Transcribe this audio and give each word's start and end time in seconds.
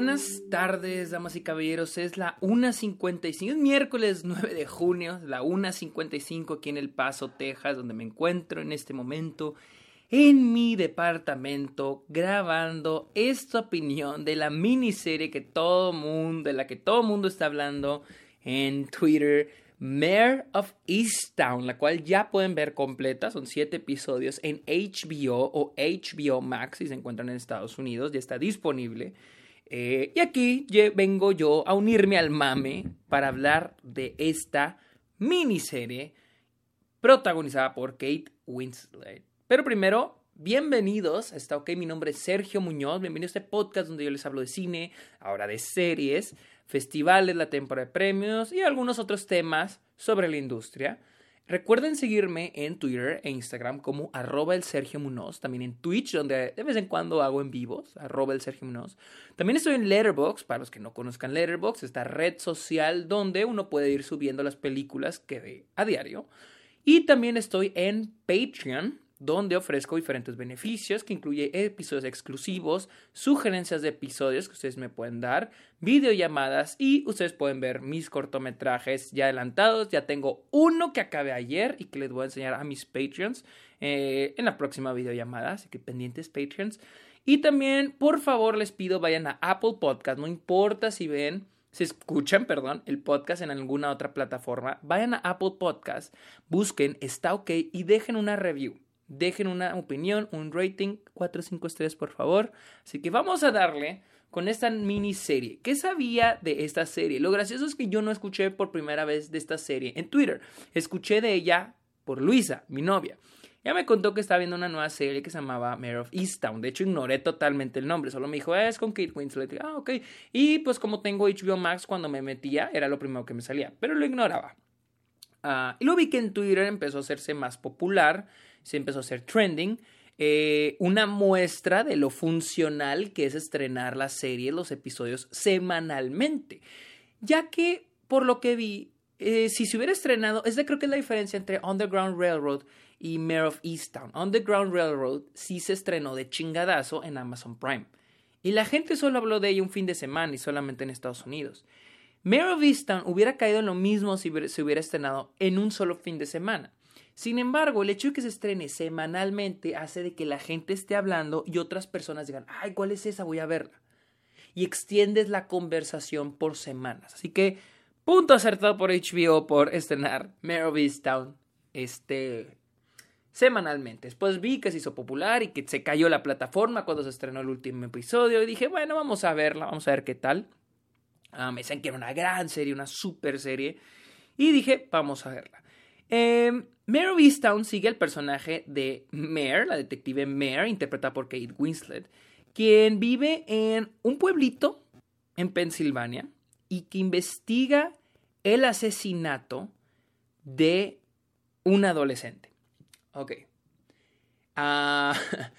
buenas 0.00 0.44
tardes, 0.48 1.10
damas 1.10 1.36
y 1.36 1.42
caballeros. 1.42 1.98
Es 1.98 2.16
la 2.16 2.38
1.55, 2.40 3.50
es 3.50 3.56
miércoles 3.58 4.24
9 4.24 4.54
de 4.54 4.64
junio, 4.64 5.20
la 5.26 5.42
1.55 5.42 6.56
aquí 6.56 6.70
en 6.70 6.78
El 6.78 6.88
Paso, 6.88 7.32
Texas, 7.32 7.76
donde 7.76 7.92
me 7.92 8.04
encuentro 8.04 8.62
en 8.62 8.72
este 8.72 8.94
momento 8.94 9.56
en 10.08 10.54
mi 10.54 10.74
departamento 10.74 12.06
grabando 12.08 13.10
esta 13.14 13.58
opinión 13.58 14.24
de 14.24 14.36
la 14.36 14.48
miniserie 14.48 15.30
que 15.30 15.42
todo 15.42 15.92
mundo, 15.92 16.48
de 16.48 16.54
la 16.54 16.66
que 16.66 16.76
todo 16.76 17.02
mundo 17.02 17.28
está 17.28 17.44
hablando 17.44 18.02
en 18.42 18.86
Twitter, 18.86 19.50
Mayor 19.80 20.46
of 20.54 20.72
Easttown, 20.86 21.66
la 21.66 21.76
cual 21.76 22.04
ya 22.04 22.30
pueden 22.30 22.54
ver 22.54 22.72
completa, 22.72 23.30
son 23.30 23.46
siete 23.46 23.76
episodios 23.76 24.40
en 24.42 24.62
HBO 24.66 25.50
o 25.52 25.74
HBO 25.76 26.40
Max 26.40 26.78
si 26.78 26.86
se 26.86 26.94
encuentran 26.94 27.28
en 27.28 27.36
Estados 27.36 27.76
Unidos, 27.76 28.12
ya 28.12 28.18
está 28.18 28.38
disponible. 28.38 29.12
Eh, 29.72 30.12
y 30.16 30.20
aquí 30.20 30.66
vengo 30.96 31.30
yo 31.30 31.66
a 31.66 31.74
unirme 31.74 32.18
al 32.18 32.28
mame 32.28 32.86
para 33.08 33.28
hablar 33.28 33.76
de 33.84 34.16
esta 34.18 34.78
miniserie 35.18 36.12
protagonizada 37.00 37.72
por 37.72 37.92
Kate 37.92 38.24
Winslet. 38.46 39.22
Pero 39.46 39.62
primero, 39.62 40.18
bienvenidos. 40.34 41.32
Está 41.32 41.56
ok, 41.56 41.70
mi 41.76 41.86
nombre 41.86 42.10
es 42.10 42.18
Sergio 42.18 42.60
Muñoz. 42.60 43.00
Bienvenidos 43.00 43.36
a 43.36 43.38
este 43.38 43.48
podcast 43.48 43.86
donde 43.86 44.02
yo 44.02 44.10
les 44.10 44.26
hablo 44.26 44.40
de 44.40 44.48
cine, 44.48 44.90
ahora 45.20 45.46
de 45.46 45.58
series, 45.60 46.34
festivales, 46.66 47.36
la 47.36 47.48
temporada 47.48 47.86
de 47.86 47.92
premios 47.92 48.52
y 48.52 48.62
algunos 48.62 48.98
otros 48.98 49.28
temas 49.28 49.80
sobre 49.96 50.28
la 50.28 50.36
industria. 50.36 50.98
Recuerden 51.50 51.96
seguirme 51.96 52.52
en 52.54 52.78
Twitter 52.78 53.20
e 53.24 53.30
Instagram 53.30 53.80
como 53.80 54.10
arroba 54.12 54.54
el 54.54 54.62
Sergio 54.62 55.00
Munoz, 55.00 55.40
también 55.40 55.62
en 55.62 55.74
Twitch, 55.74 56.12
donde 56.12 56.52
de 56.54 56.62
vez 56.62 56.76
en 56.76 56.86
cuando 56.86 57.22
hago 57.22 57.40
en 57.40 57.50
vivos, 57.50 57.96
arroba 57.96 58.34
el 58.34 58.40
Sergio 58.40 58.68
Munoz. 58.68 58.96
También 59.34 59.56
estoy 59.56 59.74
en 59.74 59.88
Letterboxd, 59.88 60.46
para 60.46 60.60
los 60.60 60.70
que 60.70 60.78
no 60.78 60.94
conozcan 60.94 61.34
Letterboxd, 61.34 61.82
esta 61.82 62.04
red 62.04 62.38
social 62.38 63.08
donde 63.08 63.46
uno 63.46 63.68
puede 63.68 63.90
ir 63.90 64.04
subiendo 64.04 64.44
las 64.44 64.54
películas 64.54 65.18
que 65.18 65.40
ve 65.40 65.66
a 65.74 65.84
diario. 65.84 66.28
Y 66.84 67.00
también 67.00 67.36
estoy 67.36 67.72
en 67.74 68.14
Patreon, 68.26 69.00
donde 69.20 69.54
ofrezco 69.54 69.96
diferentes 69.96 70.36
beneficios 70.36 71.04
que 71.04 71.12
incluye 71.12 71.50
episodios 71.52 72.04
exclusivos, 72.04 72.88
sugerencias 73.12 73.82
de 73.82 73.90
episodios 73.90 74.48
que 74.48 74.54
ustedes 74.54 74.78
me 74.78 74.88
pueden 74.88 75.20
dar, 75.20 75.50
videollamadas 75.78 76.74
y 76.78 77.04
ustedes 77.06 77.34
pueden 77.34 77.60
ver 77.60 77.82
mis 77.82 78.10
cortometrajes 78.10 79.12
ya 79.12 79.26
adelantados. 79.26 79.90
Ya 79.90 80.06
tengo 80.06 80.46
uno 80.50 80.92
que 80.92 81.02
acabé 81.02 81.32
ayer 81.32 81.76
y 81.78 81.84
que 81.84 81.98
les 81.98 82.10
voy 82.10 82.22
a 82.22 82.24
enseñar 82.24 82.54
a 82.54 82.64
mis 82.64 82.86
Patreons 82.86 83.44
eh, 83.80 84.34
en 84.38 84.46
la 84.46 84.56
próxima 84.56 84.92
videollamada, 84.94 85.52
así 85.52 85.68
que 85.68 85.78
pendientes 85.78 86.30
Patreons. 86.30 86.80
Y 87.26 87.38
también, 87.38 87.92
por 87.92 88.20
favor, 88.20 88.56
les 88.56 88.72
pido 88.72 88.98
vayan 89.00 89.26
a 89.26 89.38
Apple 89.42 89.74
Podcast, 89.78 90.18
no 90.18 90.26
importa 90.26 90.90
si 90.90 91.06
ven 91.06 91.46
si 91.72 91.84
escuchan, 91.84 92.46
perdón, 92.46 92.82
el 92.86 92.98
podcast 92.98 93.42
en 93.42 93.52
alguna 93.52 93.92
otra 93.92 94.12
plataforma, 94.12 94.80
vayan 94.82 95.14
a 95.14 95.18
Apple 95.18 95.52
Podcast, 95.58 96.12
busquen 96.48 96.98
Está 97.00 97.32
OK 97.32 97.50
y 97.50 97.84
dejen 97.84 98.16
una 98.16 98.34
review. 98.34 98.80
Dejen 99.10 99.48
una 99.48 99.74
opinión, 99.74 100.28
un 100.30 100.52
rating, 100.52 100.98
4 101.14 101.40
o 101.40 101.42
5 101.42 101.66
estrellas 101.66 101.96
por 101.96 102.10
favor. 102.10 102.52
Así 102.84 103.02
que 103.02 103.10
vamos 103.10 103.42
a 103.42 103.50
darle 103.50 104.02
con 104.30 104.46
esta 104.46 104.70
miniserie. 104.70 105.58
¿Qué 105.64 105.74
sabía 105.74 106.38
de 106.42 106.64
esta 106.64 106.86
serie? 106.86 107.18
Lo 107.18 107.32
gracioso 107.32 107.66
es 107.66 107.74
que 107.74 107.88
yo 107.88 108.02
no 108.02 108.12
escuché 108.12 108.52
por 108.52 108.70
primera 108.70 109.04
vez 109.04 109.32
de 109.32 109.38
esta 109.38 109.58
serie 109.58 109.94
en 109.96 110.08
Twitter. 110.08 110.40
Escuché 110.74 111.20
de 111.20 111.34
ella 111.34 111.74
por 112.04 112.22
Luisa, 112.22 112.64
mi 112.68 112.82
novia. 112.82 113.18
Ya 113.64 113.74
me 113.74 113.84
contó 113.84 114.14
que 114.14 114.20
estaba 114.20 114.38
viendo 114.38 114.54
una 114.54 114.68
nueva 114.68 114.88
serie 114.88 115.22
que 115.22 115.30
se 115.30 115.38
llamaba 115.38 115.76
Mayor 115.76 116.02
of 116.02 116.08
Easttown. 116.12 116.60
De 116.60 116.68
hecho, 116.68 116.84
ignoré 116.84 117.18
totalmente 117.18 117.80
el 117.80 117.88
nombre. 117.88 118.12
Solo 118.12 118.28
me 118.28 118.36
dijo, 118.36 118.54
es 118.54 118.78
con 118.78 118.92
Kate 118.92 119.12
Winslet. 119.12 119.58
Ah, 119.60 119.76
ok. 119.76 119.90
Y 120.32 120.60
pues 120.60 120.78
como 120.78 121.02
tengo 121.02 121.28
HBO 121.28 121.56
Max, 121.56 121.86
cuando 121.86 122.08
me 122.08 122.22
metía, 122.22 122.70
era 122.72 122.86
lo 122.86 123.00
primero 123.00 123.26
que 123.26 123.34
me 123.34 123.42
salía. 123.42 123.74
Pero 123.80 123.96
lo 123.96 124.06
ignoraba. 124.06 124.54
Ah, 125.42 125.76
y 125.80 125.84
lo 125.84 125.96
vi 125.96 126.08
que 126.08 126.18
en 126.18 126.32
Twitter 126.32 126.64
empezó 126.66 126.98
a 126.98 127.00
hacerse 127.00 127.34
más 127.34 127.58
popular 127.58 128.28
se 128.62 128.76
empezó 128.76 128.98
a 128.98 129.00
hacer 129.00 129.22
trending. 129.22 129.80
Eh, 130.18 130.76
una 130.80 131.06
muestra 131.06 131.82
de 131.82 131.96
lo 131.96 132.10
funcional 132.10 133.12
que 133.12 133.24
es 133.24 133.34
estrenar 133.34 133.96
la 133.96 134.10
serie, 134.10 134.52
los 134.52 134.70
episodios 134.70 135.28
semanalmente. 135.30 136.60
Ya 137.20 137.48
que, 137.48 137.88
por 138.06 138.26
lo 138.26 138.40
que 138.40 138.54
vi, 138.54 138.92
eh, 139.18 139.48
si 139.48 139.64
se 139.64 139.76
hubiera 139.76 139.92
estrenado, 139.92 140.42
es 140.44 140.56
de 140.56 140.66
creo 140.66 140.78
que 140.78 140.86
es 140.86 140.90
la 140.90 140.96
diferencia 140.96 141.36
entre 141.36 141.60
Underground 141.62 142.20
Railroad 142.20 142.64
y 142.98 143.18
Mayor 143.18 143.46
of 143.46 143.60
Easttown. 143.62 144.10
Underground 144.14 144.74
Railroad 144.74 145.22
sí 145.32 145.58
se 145.58 145.72
estrenó 145.72 146.14
de 146.14 146.28
chingadazo 146.28 147.02
en 147.02 147.16
Amazon 147.16 147.58
Prime. 147.58 147.86
Y 148.42 148.52
la 148.52 148.64
gente 148.64 148.96
solo 148.96 149.18
habló 149.18 149.40
de 149.40 149.48
ella 149.48 149.62
un 149.62 149.70
fin 149.70 149.86
de 149.86 149.94
semana 149.94 150.34
y 150.34 150.38
solamente 150.38 150.84
en 150.84 150.90
Estados 150.90 151.24
Unidos. 151.26 151.64
Mayor 152.22 152.48
of 152.48 152.62
Easttown 152.62 153.02
hubiera 153.06 153.38
caído 153.38 153.60
en 153.60 153.66
lo 153.66 153.74
mismo 153.74 154.18
si 154.18 154.30
se 154.48 154.62
hubiera 154.62 154.80
estrenado 154.80 155.32
en 155.38 155.58
un 155.58 155.70
solo 155.70 155.94
fin 155.94 156.18
de 156.18 156.26
semana. 156.26 156.74
Sin 157.20 157.38
embargo, 157.38 157.82
el 157.82 157.90
hecho 157.90 158.08
de 158.08 158.14
que 158.14 158.22
se 158.22 158.28
estrene 158.28 158.70
semanalmente 158.70 159.76
hace 159.76 160.02
de 160.02 160.14
que 160.14 160.24
la 160.24 160.38
gente 160.38 160.72
esté 160.72 160.96
hablando 160.96 161.44
y 161.46 161.58
otras 161.58 161.86
personas 161.86 162.26
digan, 162.26 162.46
ay, 162.48 162.72
¿cuál 162.72 162.92
es 162.92 163.04
esa? 163.04 163.24
Voy 163.24 163.40
a 163.40 163.44
verla. 163.44 163.78
Y 164.54 164.64
extiendes 164.64 165.28
la 165.28 165.46
conversación 165.46 166.34
por 166.34 166.56
semanas. 166.56 167.12
Así 167.12 167.28
que, 167.28 167.58
punto 168.06 168.32
acertado 168.32 168.78
por 168.78 168.90
HBO 168.90 169.46
por 169.46 169.74
estrenar 169.74 170.32
Mare 170.40 170.90
Town 171.02 171.36
este, 171.74 172.56
semanalmente. 173.32 174.08
Después 174.08 174.40
vi 174.40 174.58
que 174.58 174.70
se 174.70 174.78
hizo 174.78 174.94
popular 174.94 175.42
y 175.42 175.48
que 175.48 175.68
se 175.68 175.82
cayó 175.82 176.08
la 176.08 176.22
plataforma 176.22 176.86
cuando 176.86 177.02
se 177.02 177.10
estrenó 177.10 177.40
el 177.40 177.50
último 177.50 177.84
episodio. 177.84 178.42
Y 178.42 178.46
dije, 178.46 178.66
bueno, 178.66 178.94
vamos 178.94 179.24
a 179.24 179.34
verla, 179.34 179.66
vamos 179.66 179.86
a 179.88 179.90
ver 179.90 180.04
qué 180.04 180.14
tal. 180.14 180.48
Ah, 181.32 181.52
me 181.52 181.60
decían 181.60 181.82
que 181.82 181.88
era 181.88 181.98
una 181.98 182.14
gran 182.14 182.48
serie, 182.48 182.72
una 182.72 182.86
super 182.86 183.38
serie. 183.38 183.76
Y 184.38 184.52
dije, 184.52 184.88
vamos 184.90 185.26
a 185.26 185.32
verla. 185.32 185.60
Eh, 186.10 186.64
Mare 186.86 187.12
Easttown 187.18 187.64
sigue 187.64 187.88
el 187.88 187.96
personaje 187.96 188.64
de 188.66 189.06
Mare, 189.12 189.66
la 189.66 189.76
detective 189.76 190.26
Mare, 190.26 190.68
interpretada 190.68 191.14
por 191.14 191.28
Kate 191.28 191.54
Winslet, 191.56 192.10
quien 192.52 192.98
vive 192.98 193.44
en 193.46 193.92
un 194.02 194.18
pueblito 194.18 194.82
en 195.36 195.52
Pensilvania 195.52 196.28
y 196.68 196.82
que 196.82 196.98
investiga 196.98 197.94
el 198.42 198.64
asesinato 198.64 199.68
de 200.44 201.00
un 201.64 201.84
adolescente. 201.84 202.50
Ok. 203.12 203.32
Ah, 204.56 205.14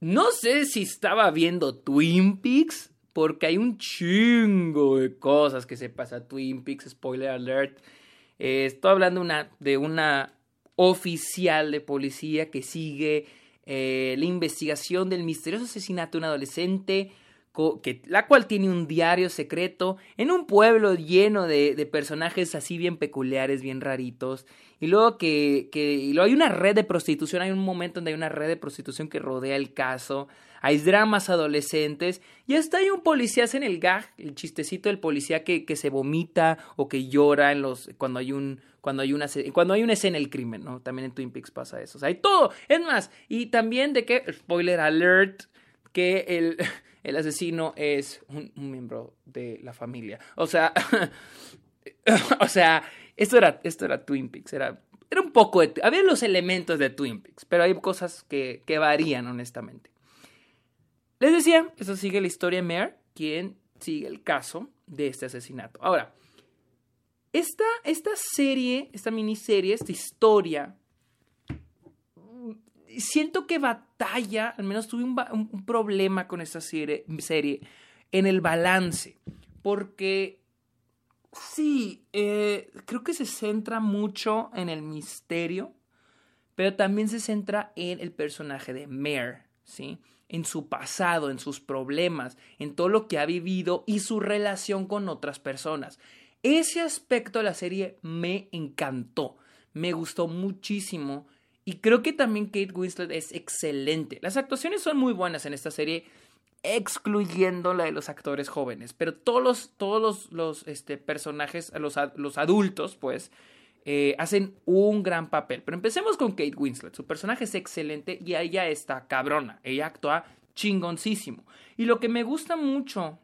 no 0.00 0.30
sé 0.32 0.66
si 0.66 0.82
estaba 0.82 1.30
viendo 1.30 1.74
Twin 1.74 2.38
Peaks, 2.38 2.90
porque 3.12 3.46
hay 3.46 3.58
un 3.58 3.78
chingo 3.78 4.98
de 4.98 5.18
cosas 5.18 5.66
que 5.66 5.76
se 5.76 5.88
pasa. 5.88 6.26
Twin 6.26 6.64
Peaks, 6.64 6.90
spoiler 6.90 7.30
alert. 7.30 7.78
Eh, 8.44 8.66
estoy 8.66 8.90
hablando 8.90 9.24
de 9.60 9.76
una 9.76 10.34
oficial 10.74 11.70
de 11.70 11.80
policía 11.80 12.50
que 12.50 12.62
sigue 12.62 13.26
eh, 13.66 14.16
la 14.18 14.24
investigación 14.24 15.08
del 15.08 15.22
misterioso 15.22 15.66
asesinato 15.66 16.18
de 16.18 16.22
un 16.22 16.24
adolescente, 16.24 17.12
que, 17.84 18.02
la 18.06 18.26
cual 18.26 18.48
tiene 18.48 18.68
un 18.68 18.88
diario 18.88 19.28
secreto 19.28 19.96
en 20.16 20.32
un 20.32 20.48
pueblo 20.48 20.94
lleno 20.96 21.46
de, 21.46 21.76
de 21.76 21.86
personajes 21.86 22.56
así 22.56 22.78
bien 22.78 22.96
peculiares, 22.96 23.62
bien 23.62 23.80
raritos. 23.80 24.44
Y 24.82 24.88
luego 24.88 25.16
que, 25.16 25.70
que 25.72 25.94
y 25.94 26.12
luego 26.12 26.26
hay 26.26 26.34
una 26.34 26.50
red 26.50 26.74
de 26.74 26.84
prostitución, 26.84 27.40
hay 27.40 27.52
un 27.52 27.58
momento 27.58 28.00
donde 28.00 28.10
hay 28.10 28.16
una 28.16 28.28
red 28.28 28.48
de 28.48 28.56
prostitución 28.58 29.08
que 29.08 29.18
rodea 29.18 29.56
el 29.56 29.72
caso 29.72 30.28
hay 30.62 30.78
dramas 30.78 31.28
adolescentes 31.28 32.22
y 32.46 32.54
hasta 32.54 32.78
hay 32.78 32.88
un 32.88 33.02
policía 33.02 33.44
en 33.52 33.64
el 33.64 33.80
gag, 33.80 34.08
el 34.16 34.36
chistecito 34.36 34.88
del 34.88 35.00
policía 35.00 35.42
que, 35.42 35.64
que 35.64 35.74
se 35.74 35.90
vomita 35.90 36.56
o 36.76 36.88
que 36.88 37.08
llora 37.08 37.50
en 37.50 37.62
los 37.62 37.90
cuando 37.98 38.20
hay 38.20 38.30
un 38.30 38.60
cuando 38.80 39.02
hay 39.02 39.12
una 39.12 39.26
cuando 39.52 39.74
hay 39.74 39.82
una 39.82 39.92
escena 39.94 40.18
del 40.18 40.30
crimen, 40.30 40.64
¿no? 40.64 40.80
También 40.80 41.06
en 41.06 41.12
Twin 41.12 41.32
Peaks 41.32 41.50
pasa 41.50 41.82
eso. 41.82 41.98
O 41.98 42.00
sea, 42.00 42.08
hay 42.08 42.14
todo. 42.14 42.52
Es 42.68 42.80
más, 42.80 43.10
y 43.28 43.46
también 43.46 43.92
de 43.92 44.04
que 44.04 44.24
spoiler 44.32 44.78
alert 44.78 45.44
que 45.92 46.24
el, 46.28 46.56
el 47.02 47.16
asesino 47.16 47.74
es 47.76 48.22
un, 48.28 48.52
miembro 48.54 49.14
de 49.24 49.58
la 49.64 49.72
familia. 49.72 50.20
O 50.36 50.46
sea, 50.46 50.72
o 52.40 52.48
sea, 52.48 52.84
esto 53.22 53.36
era 53.36 53.60
esto 53.62 53.84
era 53.84 54.04
Twin 54.04 54.28
Peaks, 54.28 54.52
era 54.52 54.82
era 55.10 55.20
un 55.20 55.32
poco 55.32 55.60
de, 55.60 55.74
había 55.82 56.02
los 56.02 56.22
elementos 56.22 56.78
de 56.78 56.88
Twin 56.88 57.20
Peaks, 57.20 57.44
pero 57.44 57.64
hay 57.64 57.74
cosas 57.74 58.24
que, 58.24 58.62
que 58.64 58.78
varían 58.78 59.26
honestamente. 59.26 59.90
Les 61.20 61.32
decía, 61.32 61.72
eso 61.76 61.96
sigue 61.96 62.20
la 62.20 62.26
historia 62.26 62.62
de 62.62 62.66
Mare, 62.66 62.94
quien 63.14 63.56
sigue 63.78 64.06
el 64.06 64.22
caso 64.22 64.70
de 64.86 65.08
este 65.08 65.26
asesinato. 65.26 65.78
Ahora, 65.82 66.14
esta, 67.32 67.64
esta 67.84 68.10
serie, 68.16 68.90
esta 68.92 69.10
miniserie, 69.10 69.74
esta 69.74 69.92
historia, 69.92 70.76
siento 72.98 73.46
que 73.46 73.58
batalla, 73.58 74.48
al 74.48 74.64
menos 74.64 74.88
tuve 74.88 75.04
un, 75.04 75.64
problema 75.64 76.26
con 76.28 76.40
esta 76.40 76.60
serie, 76.60 77.04
serie, 77.18 77.60
en 78.10 78.26
el 78.26 78.40
balance, 78.40 79.18
porque 79.62 80.41
sí, 81.32 82.06
eh, 82.12 82.70
creo 82.86 83.02
que 83.02 83.14
se 83.14 83.26
centra 83.26 83.80
mucho 83.80 84.50
en 84.54 84.68
el 84.68 84.82
misterio, 84.82 85.74
pero 86.54 86.74
también 86.74 87.08
se 87.08 87.20
centra 87.20 87.72
en 87.76 88.00
el 88.00 88.12
personaje 88.12 88.72
de 88.72 88.86
Mare 88.86 89.44
¿sí? 89.64 89.98
En 90.28 90.44
su 90.44 90.68
pasado, 90.68 91.30
en 91.30 91.38
sus 91.38 91.60
problemas, 91.60 92.36
en 92.58 92.74
todo 92.74 92.88
lo 92.88 93.06
que 93.08 93.18
ha 93.18 93.26
vivido 93.26 93.84
y 93.86 94.00
su 94.00 94.20
relación 94.20 94.86
con 94.86 95.08
otras 95.08 95.38
personas. 95.38 95.98
Ese 96.42 96.80
aspecto 96.80 97.38
de 97.38 97.44
la 97.44 97.54
serie 97.54 97.98
me 98.02 98.48
encantó, 98.52 99.36
me 99.72 99.92
gustó 99.92 100.26
muchísimo 100.28 101.26
y 101.64 101.78
creo 101.78 102.02
que 102.02 102.12
también 102.12 102.46
Kate 102.46 102.72
Winslet 102.74 103.12
es 103.12 103.32
excelente. 103.32 104.18
Las 104.22 104.36
actuaciones 104.36 104.82
son 104.82 104.96
muy 104.96 105.12
buenas 105.12 105.46
en 105.46 105.54
esta 105.54 105.70
serie, 105.70 106.06
excluyendo 106.62 107.74
la 107.74 107.84
de 107.84 107.92
los 107.92 108.08
actores 108.08 108.48
jóvenes, 108.48 108.92
pero 108.92 109.14
todos 109.14 109.42
los, 109.42 109.70
todos 109.76 110.30
los, 110.32 110.66
este, 110.68 110.96
personajes, 110.96 111.72
los, 111.78 111.96
los 112.16 112.38
adultos, 112.38 112.96
pues, 112.96 113.32
eh, 113.84 114.14
hacen 114.18 114.54
un 114.64 115.02
gran 115.02 115.28
papel. 115.28 115.62
Pero 115.62 115.76
empecemos 115.76 116.16
con 116.16 116.32
Kate 116.32 116.54
Winslet. 116.56 116.94
Su 116.94 117.04
personaje 117.04 117.44
es 117.44 117.54
excelente 117.54 118.18
y 118.24 118.34
ella 118.34 118.68
está 118.68 119.08
cabrona. 119.08 119.60
Ella 119.64 119.86
actúa 119.86 120.24
chingoncísimo. 120.54 121.44
Y 121.76 121.86
lo 121.86 121.98
que 121.98 122.08
me 122.08 122.22
gusta 122.22 122.56
mucho 122.56 123.18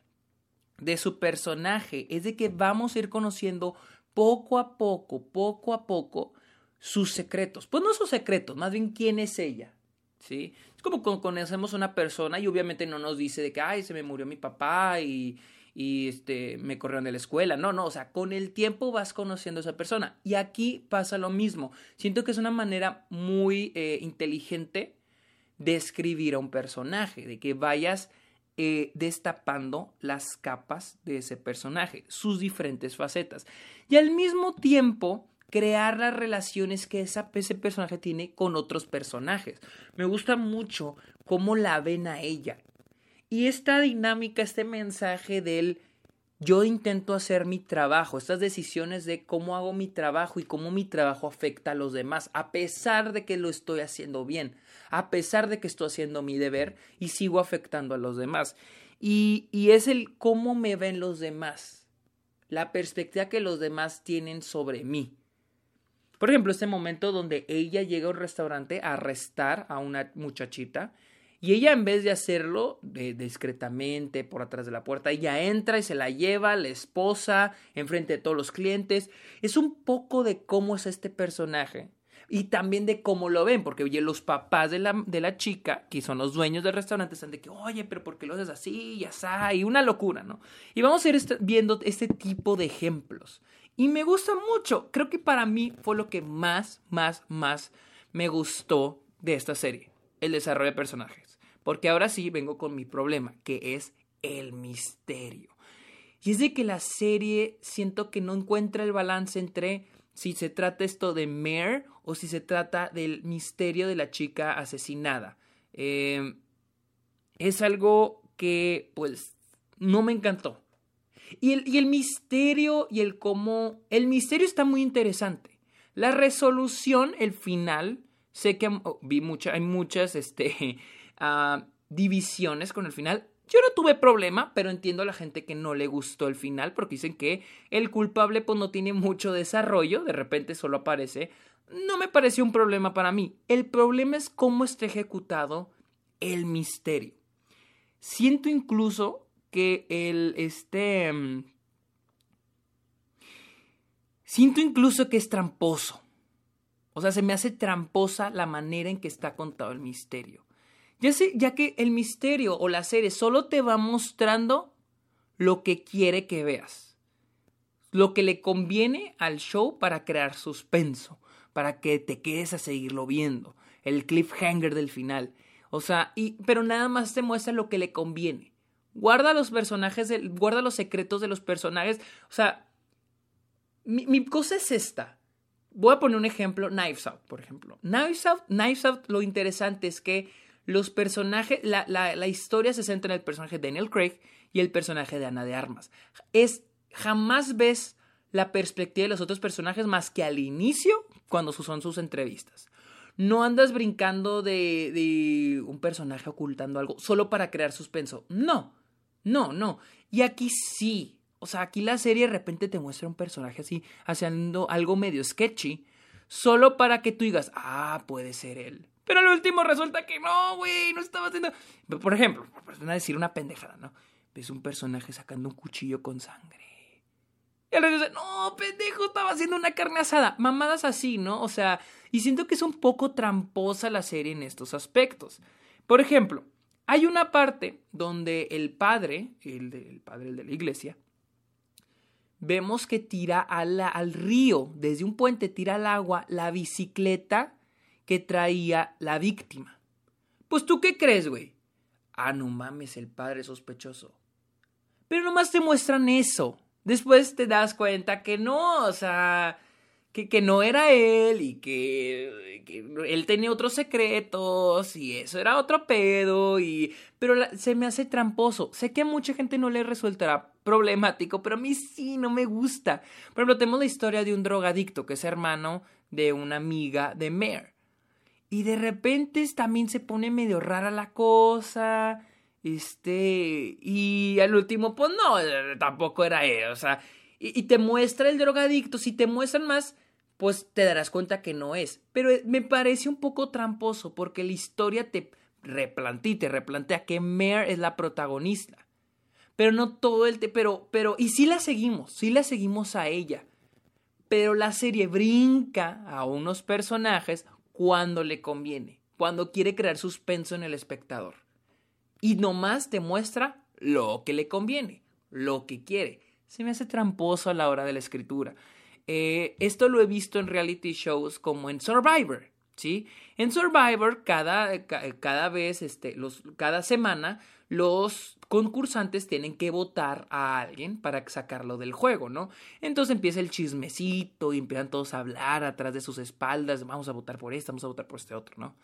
de 0.79 0.97
su 0.97 1.19
personaje 1.19 2.07
es 2.11 2.25
de 2.25 2.35
que 2.37 2.49
vamos 2.49 2.97
a 2.97 2.99
ir 2.99 3.09
conociendo 3.09 3.77
poco 4.15 4.59
a 4.59 4.77
poco, 4.77 5.23
poco 5.23 5.73
a 5.75 5.87
poco, 5.87 6.33
sus 6.81 7.13
secretos. 7.13 7.67
Pues 7.67 7.83
no 7.83 7.95
sus 7.95 8.11
secretos, 8.11 8.57
más 8.57 8.73
bien 8.73 8.91
quién 8.91 9.19
es 9.19 9.39
ella. 9.39 9.75
¿Sí? 10.19 10.55
Es 10.77 10.83
como 10.83 11.03
cuando 11.03 11.23
conocemos 11.23 11.73
a 11.73 11.77
una 11.77 11.95
persona 11.95 12.39
y 12.39 12.47
obviamente 12.47 12.87
no 12.87 12.99
nos 12.99 13.19
dice 13.19 13.41
de 13.41 13.53
que, 13.53 13.61
ay, 13.61 13.83
se 13.83 13.95
me 13.95 14.03
murió 14.03 14.27
mi 14.27 14.37
papá 14.37 15.01
y, 15.01 15.39
y 15.75 16.09
este, 16.09 16.59
me 16.59 16.77
corrieron 16.77 17.05
de 17.05 17.13
la 17.13 17.19
escuela. 17.19 17.57
No, 17.57 17.73
no, 17.73 17.85
o 17.85 17.91
sea, 17.91 18.11
con 18.11 18.33
el 18.33 18.53
tiempo 18.53 18.91
vas 18.91 19.13
conociendo 19.13 19.61
a 19.61 19.63
esa 19.63 19.77
persona. 19.77 20.19
Y 20.25 20.35
aquí 20.35 20.85
pasa 20.89 21.19
lo 21.19 21.31
mismo. 21.31 21.71
Siento 21.97 22.25
que 22.25 22.33
es 22.33 22.39
una 22.39 22.51
manera 22.51 23.07
muy 23.11 23.73
eh, 23.75 23.99
inteligente 24.03 24.97
de 25.59 25.77
escribir 25.77 26.35
a 26.35 26.39
un 26.39 26.51
personaje, 26.51 27.27
de 27.27 27.39
que 27.39 27.55
vayas 27.55 28.11
eh, 28.57 28.91
destapando 28.95 29.95
las 30.01 30.37
capas 30.37 30.99
de 31.05 31.19
ese 31.19 31.37
personaje, 31.37 32.05
sus 32.09 32.41
diferentes 32.41 32.97
facetas. 32.97 33.47
Y 33.89 33.97
al 33.97 34.11
mismo 34.11 34.55
tiempo 34.55 35.29
crear 35.51 35.99
las 35.99 36.15
relaciones 36.15 36.87
que 36.87 37.01
ese 37.01 37.55
personaje 37.55 37.99
tiene 37.99 38.35
con 38.35 38.57
otros 38.57 38.87
personajes. 38.87 39.61
Me 39.97 40.05
gusta 40.05 40.37
mucho 40.37 40.97
cómo 41.25 41.57
la 41.57 41.81
ven 41.81 42.07
a 42.07 42.21
ella. 42.21 42.59
Y 43.31 43.47
esta 43.47 43.81
dinámica, 43.81 44.43
este 44.43 44.65
mensaje 44.65 45.43
del 45.43 45.81
yo 46.41 46.63
intento 46.63 47.15
hacer 47.15 47.47
mi 47.47 47.59
trabajo, 47.59 48.17
estas 48.17 48.39
decisiones 48.39 49.05
de 49.05 49.25
cómo 49.25 49.57
hago 49.57 49.73
mi 49.73 49.89
trabajo 49.89 50.39
y 50.39 50.45
cómo 50.45 50.71
mi 50.71 50.85
trabajo 50.85 51.27
afecta 51.27 51.73
a 51.73 51.75
los 51.75 51.93
demás, 51.93 52.31
a 52.33 52.53
pesar 52.53 53.13
de 53.13 53.25
que 53.25 53.37
lo 53.37 53.49
estoy 53.49 53.81
haciendo 53.81 54.25
bien, 54.25 54.55
a 54.89 55.11
pesar 55.11 55.49
de 55.49 55.59
que 55.59 55.67
estoy 55.67 55.89
haciendo 55.89 56.23
mi 56.23 56.39
deber 56.39 56.77
y 57.01 57.09
sigo 57.09 57.41
afectando 57.41 57.95
a 57.95 57.99
los 57.99 58.17
demás. 58.17 58.55
Y, 59.01 59.49
y 59.51 59.73
es 59.73 59.89
el 59.89 60.17
cómo 60.17 60.55
me 60.55 60.77
ven 60.77 61.01
los 61.01 61.19
demás, 61.19 61.89
la 62.49 62.71
perspectiva 62.71 63.29
que 63.29 63.41
los 63.41 63.59
demás 63.59 64.05
tienen 64.05 64.43
sobre 64.43 64.85
mí. 64.85 65.18
Por 66.19 66.31
ejemplo, 66.31 66.53
este 66.53 66.67
momento 66.67 67.13
donde 67.13 67.47
ella 67.49 67.83
llega 67.83 68.09
a 68.09 68.11
un 68.11 68.17
restaurante 68.17 68.81
a 68.83 68.95
arrestar 68.95 69.67
a 69.69 69.79
una 69.79 70.11
muchachita 70.15 70.93
y 71.41 71.55
ella 71.55 71.71
en 71.73 71.85
vez 71.85 72.03
de 72.03 72.11
hacerlo 72.11 72.81
discretamente 72.83 74.25
por 74.25 74.43
atrás 74.43 74.67
de 74.67 74.73
la 74.73 74.83
puerta, 74.83 75.13
ella 75.13 75.41
entra 75.41 75.79
y 75.79 75.85
se 75.85 75.95
la 75.95 76.11
lleva, 76.11 76.57
la 76.57 76.69
esposa, 76.69 77.53
enfrente 77.77 78.15
de 78.15 78.23
todos 78.23 78.37
los 78.37 78.51
clientes. 78.51 79.09
Es 79.41 79.57
un 79.57 79.85
poco 79.85 80.25
de 80.25 80.45
cómo 80.45 80.75
es 80.75 80.87
este 80.87 81.11
personaje 81.11 81.91
y 82.29 82.45
también 82.45 82.87
de 82.87 83.03
cómo 83.03 83.31
lo 83.31 83.45
ven, 83.45 83.63
porque 83.63 83.85
oye, 83.85 84.01
los 84.01 84.21
papás 84.21 84.71
de 84.73 84.81
la, 84.81 85.03
de 85.07 85.21
la 85.21 85.37
chica, 85.37 85.87
que 85.89 86.03
son 86.03 86.19
los 86.19 86.35
dueños 86.35 86.65
del 86.65 86.75
restaurante, 86.75 87.15
están 87.15 87.31
de 87.31 87.41
que, 87.41 87.51
oye, 87.51 87.85
pero 87.85 88.05
¿por 88.05 88.19
qué 88.19 88.27
lo 88.27 88.35
haces 88.35 88.51
así? 88.51 88.99
Ya 88.99 89.09
está, 89.09 89.55
y 89.55 89.65
una 89.65 89.83
locura, 89.83 90.25
¿no? 90.25 90.41
Y 90.75 90.83
vamos 90.83 91.05
a 91.05 91.09
ir 91.09 91.19
viendo 91.41 91.79
este 91.85 92.09
tipo 92.09 92.57
de 92.57 92.67
ejemplos. 92.67 93.41
Y 93.79 93.87
me 93.87 94.03
gusta 94.03 94.33
mucho, 94.35 94.91
creo 94.91 95.09
que 95.09 95.21
para 95.21 95.47
mí 95.47 95.73
fue 95.83 95.95
lo 95.95 96.11
que 96.11 96.21
más, 96.21 96.83
más, 96.91 97.23
más 97.29 97.71
me 98.11 98.27
gustó 98.27 99.01
de 99.21 99.35
esta 99.35 99.55
serie, 99.55 99.93
el 100.21 100.33
desarrollo 100.33 100.73
de 100.73 100.77
personajes. 100.77 101.39
Porque 101.63 101.89
ahora 101.89 102.09
sí 102.09 102.29
vengo 102.29 102.59
con 102.59 102.75
mi 102.75 102.85
problema, 102.85 103.37
que 103.45 103.77
es 103.77 103.93
el 104.23 104.53
misterio. 104.53 105.57
Y 106.25 106.33
es 106.33 106.41
de 106.41 106.53
que 106.53 106.65
la 106.65 106.81
serie 106.81 107.57
siento 107.61 108.11
que 108.11 108.21
no 108.21 108.35
encuentra 108.35 108.83
el 108.83 108.91
balance 108.91 109.39
entre 109.39 109.87
si 110.13 110.33
se 110.33 110.51
trata 110.51 110.83
esto 110.83 111.15
de 111.15 111.29
Mare 111.29 111.85
o 112.03 112.17
si 112.17 112.27
se 112.27 112.41
trata 112.41 112.91
del 112.93 113.23
misterio 113.23 113.87
de 113.87 113.95
la 113.95 114.11
chica 114.11 114.55
asesinada. 114.55 115.39
Em, 115.73 116.41
es 117.39 117.63
algo 117.63 118.23
que 118.37 118.91
pues 118.95 119.37
no 119.79 120.03
me 120.03 120.11
encantó. 120.11 120.65
Y 121.41 121.53
el, 121.53 121.67
y 121.67 121.79
el, 121.79 121.87
misterio 121.87 122.89
y 122.91 123.01
el 123.01 123.19
cómo... 123.19 123.81
El 123.91 124.07
misterio 124.07 124.47
está 124.47 124.65
muy 124.65 124.83
interesante. 124.83 125.59
La 125.95 126.11
resolución, 126.11 127.15
el 127.19 127.33
final, 127.33 128.01
sé 128.33 128.57
que 128.57 128.69
oh, 128.69 128.99
vi 129.03 129.21
mucha, 129.21 129.53
hay 129.53 129.61
muchas 129.61 130.15
este, 130.15 130.79
uh, 131.21 131.63
divisiones 131.89 132.73
con 132.73 132.87
el 132.87 132.93
final. 132.93 133.27
Yo 133.49 133.61
no 133.61 133.73
tuve 133.75 133.95
problema, 133.95 134.53
pero 134.55 134.71
entiendo 134.71 135.03
a 135.03 135.07
la 135.07 135.13
gente 135.13 135.45
que 135.45 135.55
no 135.55 135.75
le 135.75 135.87
gustó 135.87 136.29
el 136.29 136.35
final 136.35 136.75
porque 136.75 136.97
dicen 136.97 137.17
que 137.17 137.43
el 137.71 137.91
culpable 137.91 138.43
pues 138.43 138.59
no 138.59 138.71
tiene 138.71 138.93
mucho 138.93 139.33
desarrollo, 139.33 140.05
de 140.05 140.13
repente 140.13 140.55
solo 140.55 140.79
aparece. 140.79 141.31
No 141.87 141.97
me 141.97 142.09
pareció 142.09 142.45
un 142.45 142.53
problema 142.53 142.95
para 142.95 143.11
mí. 143.11 143.37
El 143.49 143.67
problema 143.67 144.17
es 144.17 144.29
cómo 144.31 144.65
está 144.65 144.87
ejecutado 144.87 145.71
el 146.21 146.45
misterio. 146.47 147.15
Siento 148.01 148.49
incluso 148.49 149.28
que 149.51 149.87
el 149.89 150.35
este 150.37 151.13
mm, 151.13 151.45
siento 154.25 154.61
incluso 154.61 155.09
que 155.09 155.17
es 155.17 155.29
tramposo. 155.29 156.01
O 156.93 157.01
sea, 157.01 157.13
se 157.13 157.23
me 157.23 157.33
hace 157.33 157.51
tramposa 157.51 158.31
la 158.31 158.47
manera 158.47 158.91
en 158.91 158.99
que 158.99 159.09
está 159.09 159.37
contado 159.37 159.73
el 159.73 159.79
misterio. 159.79 160.45
Ya, 161.01 161.13
sé, 161.13 161.33
ya 161.37 161.55
que 161.55 161.75
el 161.79 161.93
misterio 161.93 162.59
o 162.59 162.69
la 162.69 162.83
serie 162.83 163.11
solo 163.11 163.47
te 163.47 163.63
va 163.63 163.77
mostrando 163.77 164.75
lo 165.37 165.63
que 165.63 165.85
quiere 165.85 166.27
que 166.27 166.43
veas. 166.43 166.97
Lo 167.93 168.13
que 168.15 168.23
le 168.23 168.41
conviene 168.41 169.15
al 169.19 169.39
show 169.39 169.79
para 169.79 170.05
crear 170.05 170.35
suspenso, 170.35 171.21
para 171.53 171.81
que 171.81 171.99
te 172.01 172.21
quedes 172.21 172.53
a 172.53 172.59
seguirlo 172.59 173.07
viendo. 173.07 173.57
El 173.85 174.05
cliffhanger 174.05 174.75
del 174.75 174.91
final. 174.91 175.33
O 175.71 175.81
sea, 175.81 176.13
y, 176.17 176.33
pero 176.45 176.63
nada 176.65 176.89
más 176.89 177.15
te 177.15 177.23
muestra 177.23 177.53
lo 177.53 177.69
que 177.69 177.79
le 177.79 177.93
conviene. 177.93 178.53
Guarda 179.01 179.33
los 179.33 179.51
personajes, 179.51 180.13
guarda 180.35 180.61
los 180.61 180.75
secretos 180.75 181.21
de 181.21 181.29
los 181.29 181.41
personajes. 181.41 182.01
O 182.29 182.33
sea, 182.33 182.69
mi, 183.85 184.25
cosa 184.25 184.57
es 184.57 184.73
esta. 184.73 185.19
Voy 185.71 185.95
a 185.95 186.01
poner 186.01 186.17
un 186.17 186.25
ejemplo, 186.25 186.69
Knives 186.69 187.07
Out, 187.07 187.21
por 187.29 187.41
ejemplo. 187.41 187.79
Knives 187.83 188.27
Out, 188.27 188.43
Knives 188.49 188.85
Out, 188.85 189.05
lo 189.07 189.23
interesante 189.23 189.87
es 189.87 190.01
que 190.01 190.33
los 190.65 190.91
personajes, 190.91 191.61
la, 191.63 191.85
la, 191.87 192.27
historia 192.27 192.73
se 192.73 192.83
centra 192.83 193.15
en 193.15 193.21
el 193.21 193.25
personaje 193.25 193.59
de 193.59 193.69
Daniel 193.69 193.89
Craig 193.89 194.21
y 194.53 194.61
el 194.61 194.73
personaje 194.73 195.21
de 195.21 195.27
Ana 195.27 195.45
de 195.45 195.55
Armas. 195.55 195.93
Es, 196.33 196.65
jamás 196.93 197.57
ves 197.57 197.97
la 198.33 198.51
perspectiva 198.51 199.05
de 199.05 199.11
los 199.11 199.21
otros 199.21 199.39
personajes 199.39 199.87
más 199.87 200.11
que 200.11 200.25
al 200.25 200.41
inicio, 200.41 201.07
cuando 201.29 201.53
son 201.53 201.81
sus 201.83 201.99
entrevistas. 201.99 202.69
No 203.17 203.45
andas 203.45 203.73
brincando 203.73 204.43
de, 204.43 204.91
de 204.93 205.63
un 205.63 205.79
personaje 205.81 206.29
ocultando 206.29 206.81
algo 206.81 206.99
solo 206.99 207.31
para 207.31 207.51
crear 207.51 207.71
suspenso. 207.73 208.25
No, 208.29 208.75
no, 209.29 209.53
no. 209.53 209.79
Y 210.11 210.23
aquí 210.23 210.51
sí. 210.51 211.21
O 211.39 211.47
sea, 211.47 211.63
aquí 211.63 211.81
la 211.83 211.99
serie 211.99 212.27
de 212.27 212.33
repente 212.33 212.69
te 212.69 212.81
muestra 212.81 213.09
un 213.09 213.15
personaje 213.15 213.63
así, 213.63 213.85
haciendo 214.05 214.69
algo 214.71 214.97
medio 214.97 215.23
sketchy, 215.23 215.87
solo 216.27 216.77
para 216.77 217.01
que 217.01 217.13
tú 217.13 217.25
digas, 217.25 217.53
ah, 217.55 218.05
puede 218.07 218.33
ser 218.33 218.59
él. 218.59 218.89
Pero 219.05 219.21
al 219.21 219.29
último 219.29 219.65
resulta 219.65 220.05
que 220.05 220.19
no, 220.21 220.57
güey, 220.57 220.93
no 220.93 221.01
estaba 221.01 221.29
haciendo. 221.29 221.53
Por 222.01 222.13
ejemplo, 222.13 222.47
por 222.65 222.77
decir 222.79 223.17
una 223.17 223.33
pendejada, 223.33 223.77
¿no? 223.77 223.93
Ves 224.35 224.51
un 224.51 224.61
personaje 224.61 225.13
sacando 225.13 225.49
un 225.49 225.55
cuchillo 225.55 226.03
con 226.03 226.21
sangre. 226.21 226.69
Y 227.71 227.77
el 227.77 227.83
dice, 227.83 228.11
no, 228.11 228.57
pendejo, 228.57 229.07
estaba 229.07 229.31
haciendo 229.31 229.57
una 229.57 229.73
carne 229.73 230.01
asada. 230.01 230.35
Mamadas 230.39 230.85
así, 230.85 231.19
¿no? 231.19 231.43
O 231.43 231.49
sea, 231.49 231.81
y 232.11 232.21
siento 232.21 232.47
que 232.47 232.55
es 232.55 232.63
un 232.63 232.73
poco 232.73 233.13
tramposa 233.13 233.91
la 233.91 234.03
serie 234.03 234.33
en 234.33 234.43
estos 234.43 234.75
aspectos. 234.75 235.41
Por 235.87 236.01
ejemplo, 236.01 236.45
hay 236.89 237.05
una 237.05 237.31
parte 237.31 237.83
donde 237.93 238.49
el 238.51 238.71
padre, 238.71 239.29
el, 239.43 239.75
el 239.75 240.01
padre 240.01 240.33
de 240.33 240.43
la 240.43 240.51
iglesia, 240.51 240.97
vemos 242.41 242.87
que 242.87 242.99
tira 242.99 243.41
al 243.41 244.13
río, 244.15 244.73
desde 244.75 245.05
un 245.05 245.15
puente 245.15 245.51
tira 245.51 245.75
al 245.75 245.87
agua 245.87 246.25
la 246.29 246.51
bicicleta 246.51 247.55
que 248.07 248.21
traía 248.21 248.97
la 249.01 249.19
víctima. 249.19 249.79
Pues 250.49 250.65
tú 250.65 250.81
qué 250.81 250.97
crees, 250.97 251.29
güey? 251.29 251.53
Ah, 252.15 252.33
no 252.33 252.47
mames, 252.47 252.97
el 252.97 253.07
padre 253.07 253.45
sospechoso. 253.45 254.15
Pero 255.09 255.25
nomás 255.25 255.51
te 255.51 255.61
muestran 255.61 256.09
eso. 256.09 256.59
Después 256.85 257.37
te 257.37 257.47
das 257.47 257.75
cuenta 257.75 258.23
que 258.23 258.39
no, 258.39 258.87
o 258.87 258.93
sea, 258.95 259.59
que, 260.27 260.41
no 260.43 260.63
era 260.63 260.91
él 260.91 261.41
y 261.41 261.55
que, 261.55 262.63
él 263.07 263.27
tenía 263.27 263.51
otros 263.51 263.75
secretos 263.75 264.97
y 264.97 265.17
eso 265.17 265.39
era 265.39 265.57
otro 265.57 265.87
pedo 265.87 266.59
y 266.59 266.95
pero 267.19 267.35
se 267.57 267.75
me 267.75 267.87
hace 267.87 268.05
tramposo. 268.05 268.71
Sé 268.73 268.93
que 268.93 269.03
a 269.03 269.05
mucha 269.05 269.35
gente 269.35 269.59
no 269.59 269.71
le 269.71 269.83
resultará 269.83 270.53
problemático, 270.65 271.43
pero 271.43 271.57
a 271.57 271.59
mí 271.59 271.75
sí 271.75 272.19
no 272.19 272.31
me 272.31 272.45
gusta. 272.45 273.01
Por 273.35 273.43
ejemplo, 273.43 273.59
tenemos 273.59 273.79
la 273.79 273.87
historia 273.87 274.25
de 274.25 274.35
un 274.35 274.43
drogadicto 274.43 275.07
que 275.07 275.15
es 275.15 275.25
hermano 275.25 275.83
de 276.11 276.33
una 276.33 276.57
amiga 276.57 277.15
de 277.15 277.31
Mare. 277.31 277.75
Y 278.51 278.63
de 278.63 278.77
repente 278.77 279.45
también 279.55 279.89
se 279.89 280.01
pone 280.01 280.31
medio 280.31 280.61
rara 280.61 280.91
la 280.91 281.11
cosa. 281.11 282.25
Este, 282.63 283.79
y 283.81 284.39
al 284.41 284.55
último, 284.55 284.95
pues 284.95 285.11
no, 285.11 285.37
tampoco 285.79 286.25
era 286.25 286.45
él, 286.45 286.71
o 286.71 286.77
sea, 286.77 287.01
y, 287.39 287.63
te 287.65 287.79
muestra 287.79 288.29
el 288.29 288.39
drogadicto, 288.39 288.99
si 288.99 289.13
te 289.13 289.29
muestran 289.29 289.65
más, 289.65 289.97
pues 290.39 290.69
te 290.73 290.85
darás 290.85 291.11
cuenta 291.11 291.43
que 291.43 291.53
no 291.53 291.75
es. 291.75 292.01
Pero 292.13 292.31
eh, 292.31 292.43
me 292.47 292.63
parece 292.63 293.11
un 293.11 293.17
poco 293.17 293.51
tramposo 293.51 294.15
porque 294.15 294.43
la 294.43 294.53
historia 294.53 295.11
te 295.11 295.31
replantea, 295.63 296.39
te 296.39 296.49
replantea 296.49 297.05
que 297.05 297.21
Mare 297.21 297.71
es 297.71 297.79
la 297.79 297.97
protagonista. 297.97 298.87
Pero 299.57 299.73
no 299.73 299.97
todo 299.97 300.27
el... 300.27 300.39
Te 300.39 300.49
pero, 300.49 300.89
pero, 300.91 301.17
y 301.19 301.29
sí 301.29 301.45
la 301.45 301.59
seguimos, 301.59 302.13
sí 302.13 302.31
la 302.31 302.43
seguimos 302.43 302.97
a 302.97 303.09
ella. 303.09 303.45
Pero 304.29 304.55
la 304.55 304.73
serie 304.73 305.07
brinca 305.07 306.03
a 306.07 306.25
unos 306.25 306.63
personajes 306.63 307.45
cuando 307.73 308.25
le 308.25 308.41
conviene, 308.41 309.01
cuando 309.17 309.53
quiere 309.53 309.75
crear 309.75 309.99
suspenso 309.99 310.55
en 310.55 310.63
el 310.63 310.75
espectador. 310.75 311.35
Y 312.21 312.37
nomás 312.37 312.91
te 312.91 313.01
muestra 313.01 313.65
lo 313.77 314.23
que 314.25 314.33
le 314.33 314.49
conviene, 314.49 315.03
lo 315.31 315.67
que 315.67 315.83
quiere 315.83 316.29
se 316.49 316.65
me 316.65 316.71
hace 316.71 316.87
tramposo 316.87 317.51
a 317.51 317.55
la 317.55 317.69
hora 317.69 317.85
de 317.85 317.93
la 317.93 317.99
escritura. 318.01 318.55
Eh, 319.09 319.57
esto 319.59 319.89
lo 319.89 320.03
he 320.03 320.07
visto 320.07 320.39
en 320.39 320.47
reality 320.47 320.93
shows 320.93 321.39
como 321.39 321.71
en 321.71 321.81
Survivor, 321.81 322.45
¿sí? 322.77 323.07
En 323.39 323.51
Survivor, 323.51 324.23
cada, 324.23 324.87
cada 324.87 325.49
vez, 325.49 325.81
este, 325.81 326.15
cada 326.57 326.83
semana, 326.83 327.41
los 327.71 328.39
concursantes 328.49 329.27
tienen 329.27 329.57
que 329.57 329.71
votar 329.71 330.27
a 330.29 330.61
alguien 330.61 331.01
para 331.01 331.27
sacarlo 331.27 331.79
del 331.79 331.93
juego, 331.93 332.29
¿no? 332.29 332.51
Entonces 332.83 333.15
empieza 333.15 333.41
el 333.41 333.51
chismecito 333.51 334.53
y 334.53 334.59
empiezan 334.59 334.91
todos 334.91 335.15
a 335.15 335.21
hablar 335.21 335.65
atrás 335.65 335.95
de 335.95 336.03
sus 336.03 336.19
espaldas, 336.19 336.87
vamos 336.87 337.09
a 337.09 337.13
votar 337.13 337.39
por 337.39 337.55
este, 337.55 337.73
vamos 337.73 337.85
a 337.85 337.89
votar 337.89 338.07
por 338.07 338.19
este 338.21 338.35
otro, 338.35 338.57
¿no? 338.59 338.75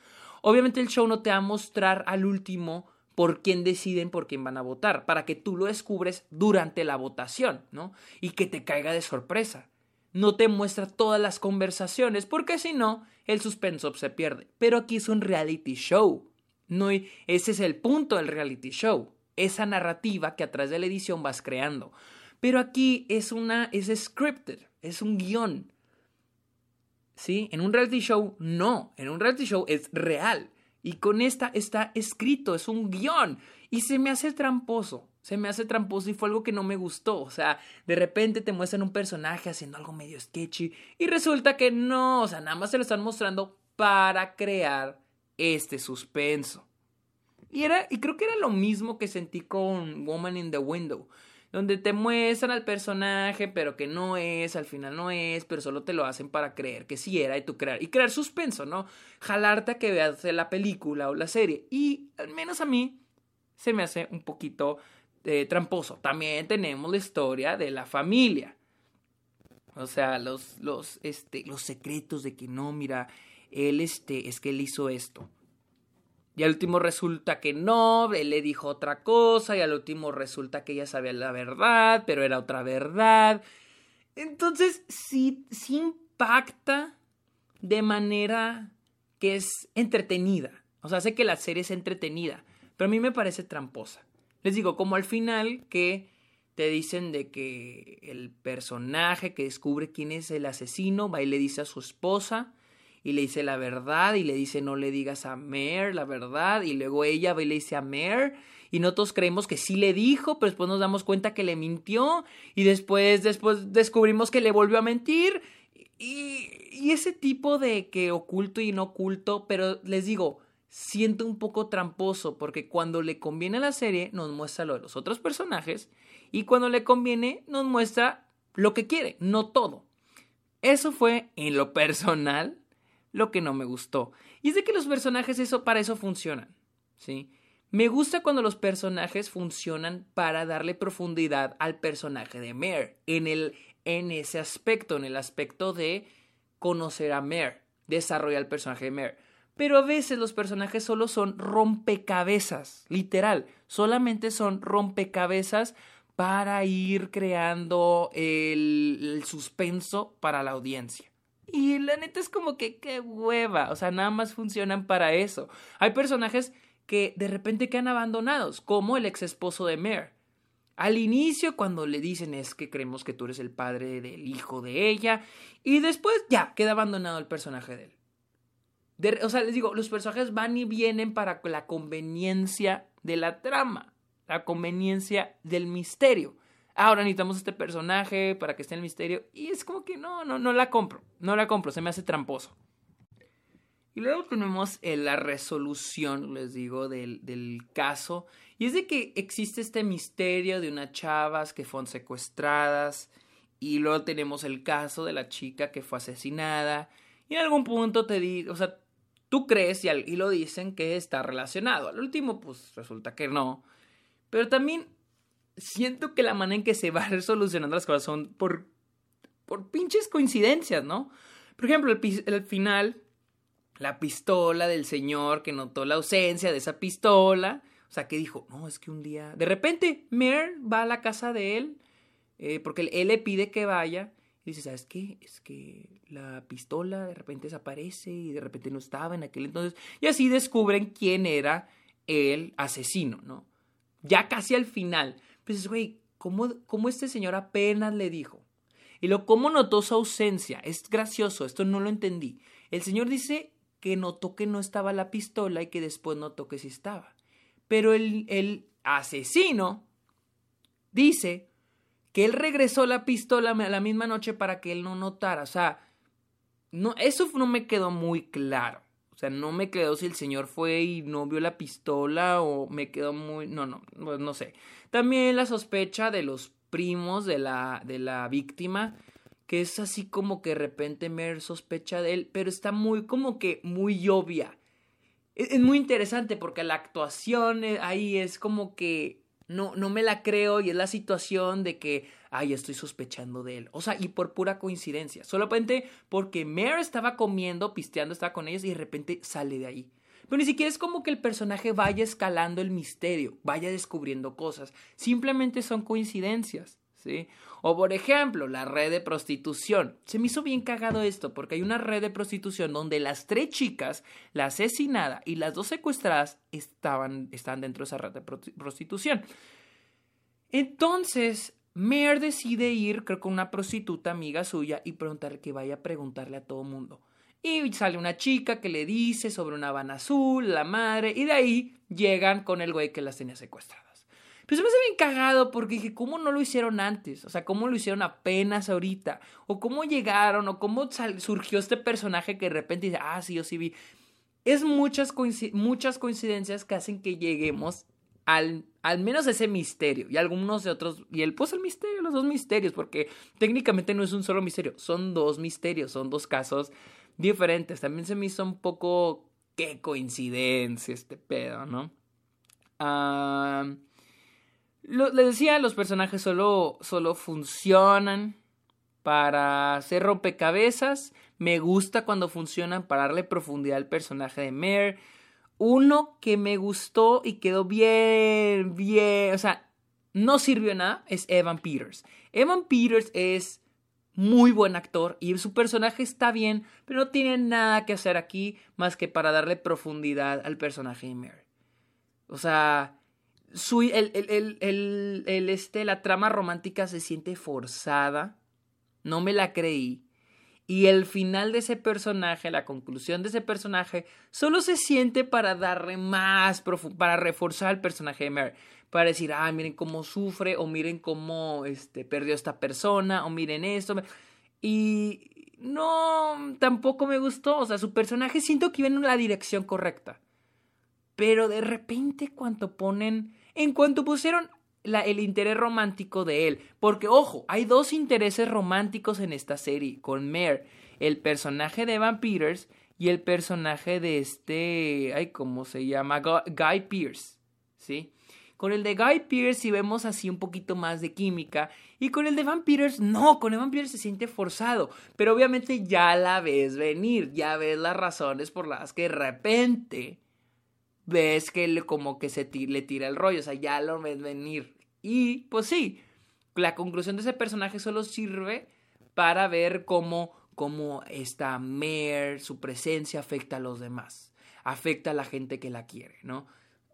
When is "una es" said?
23.32-23.92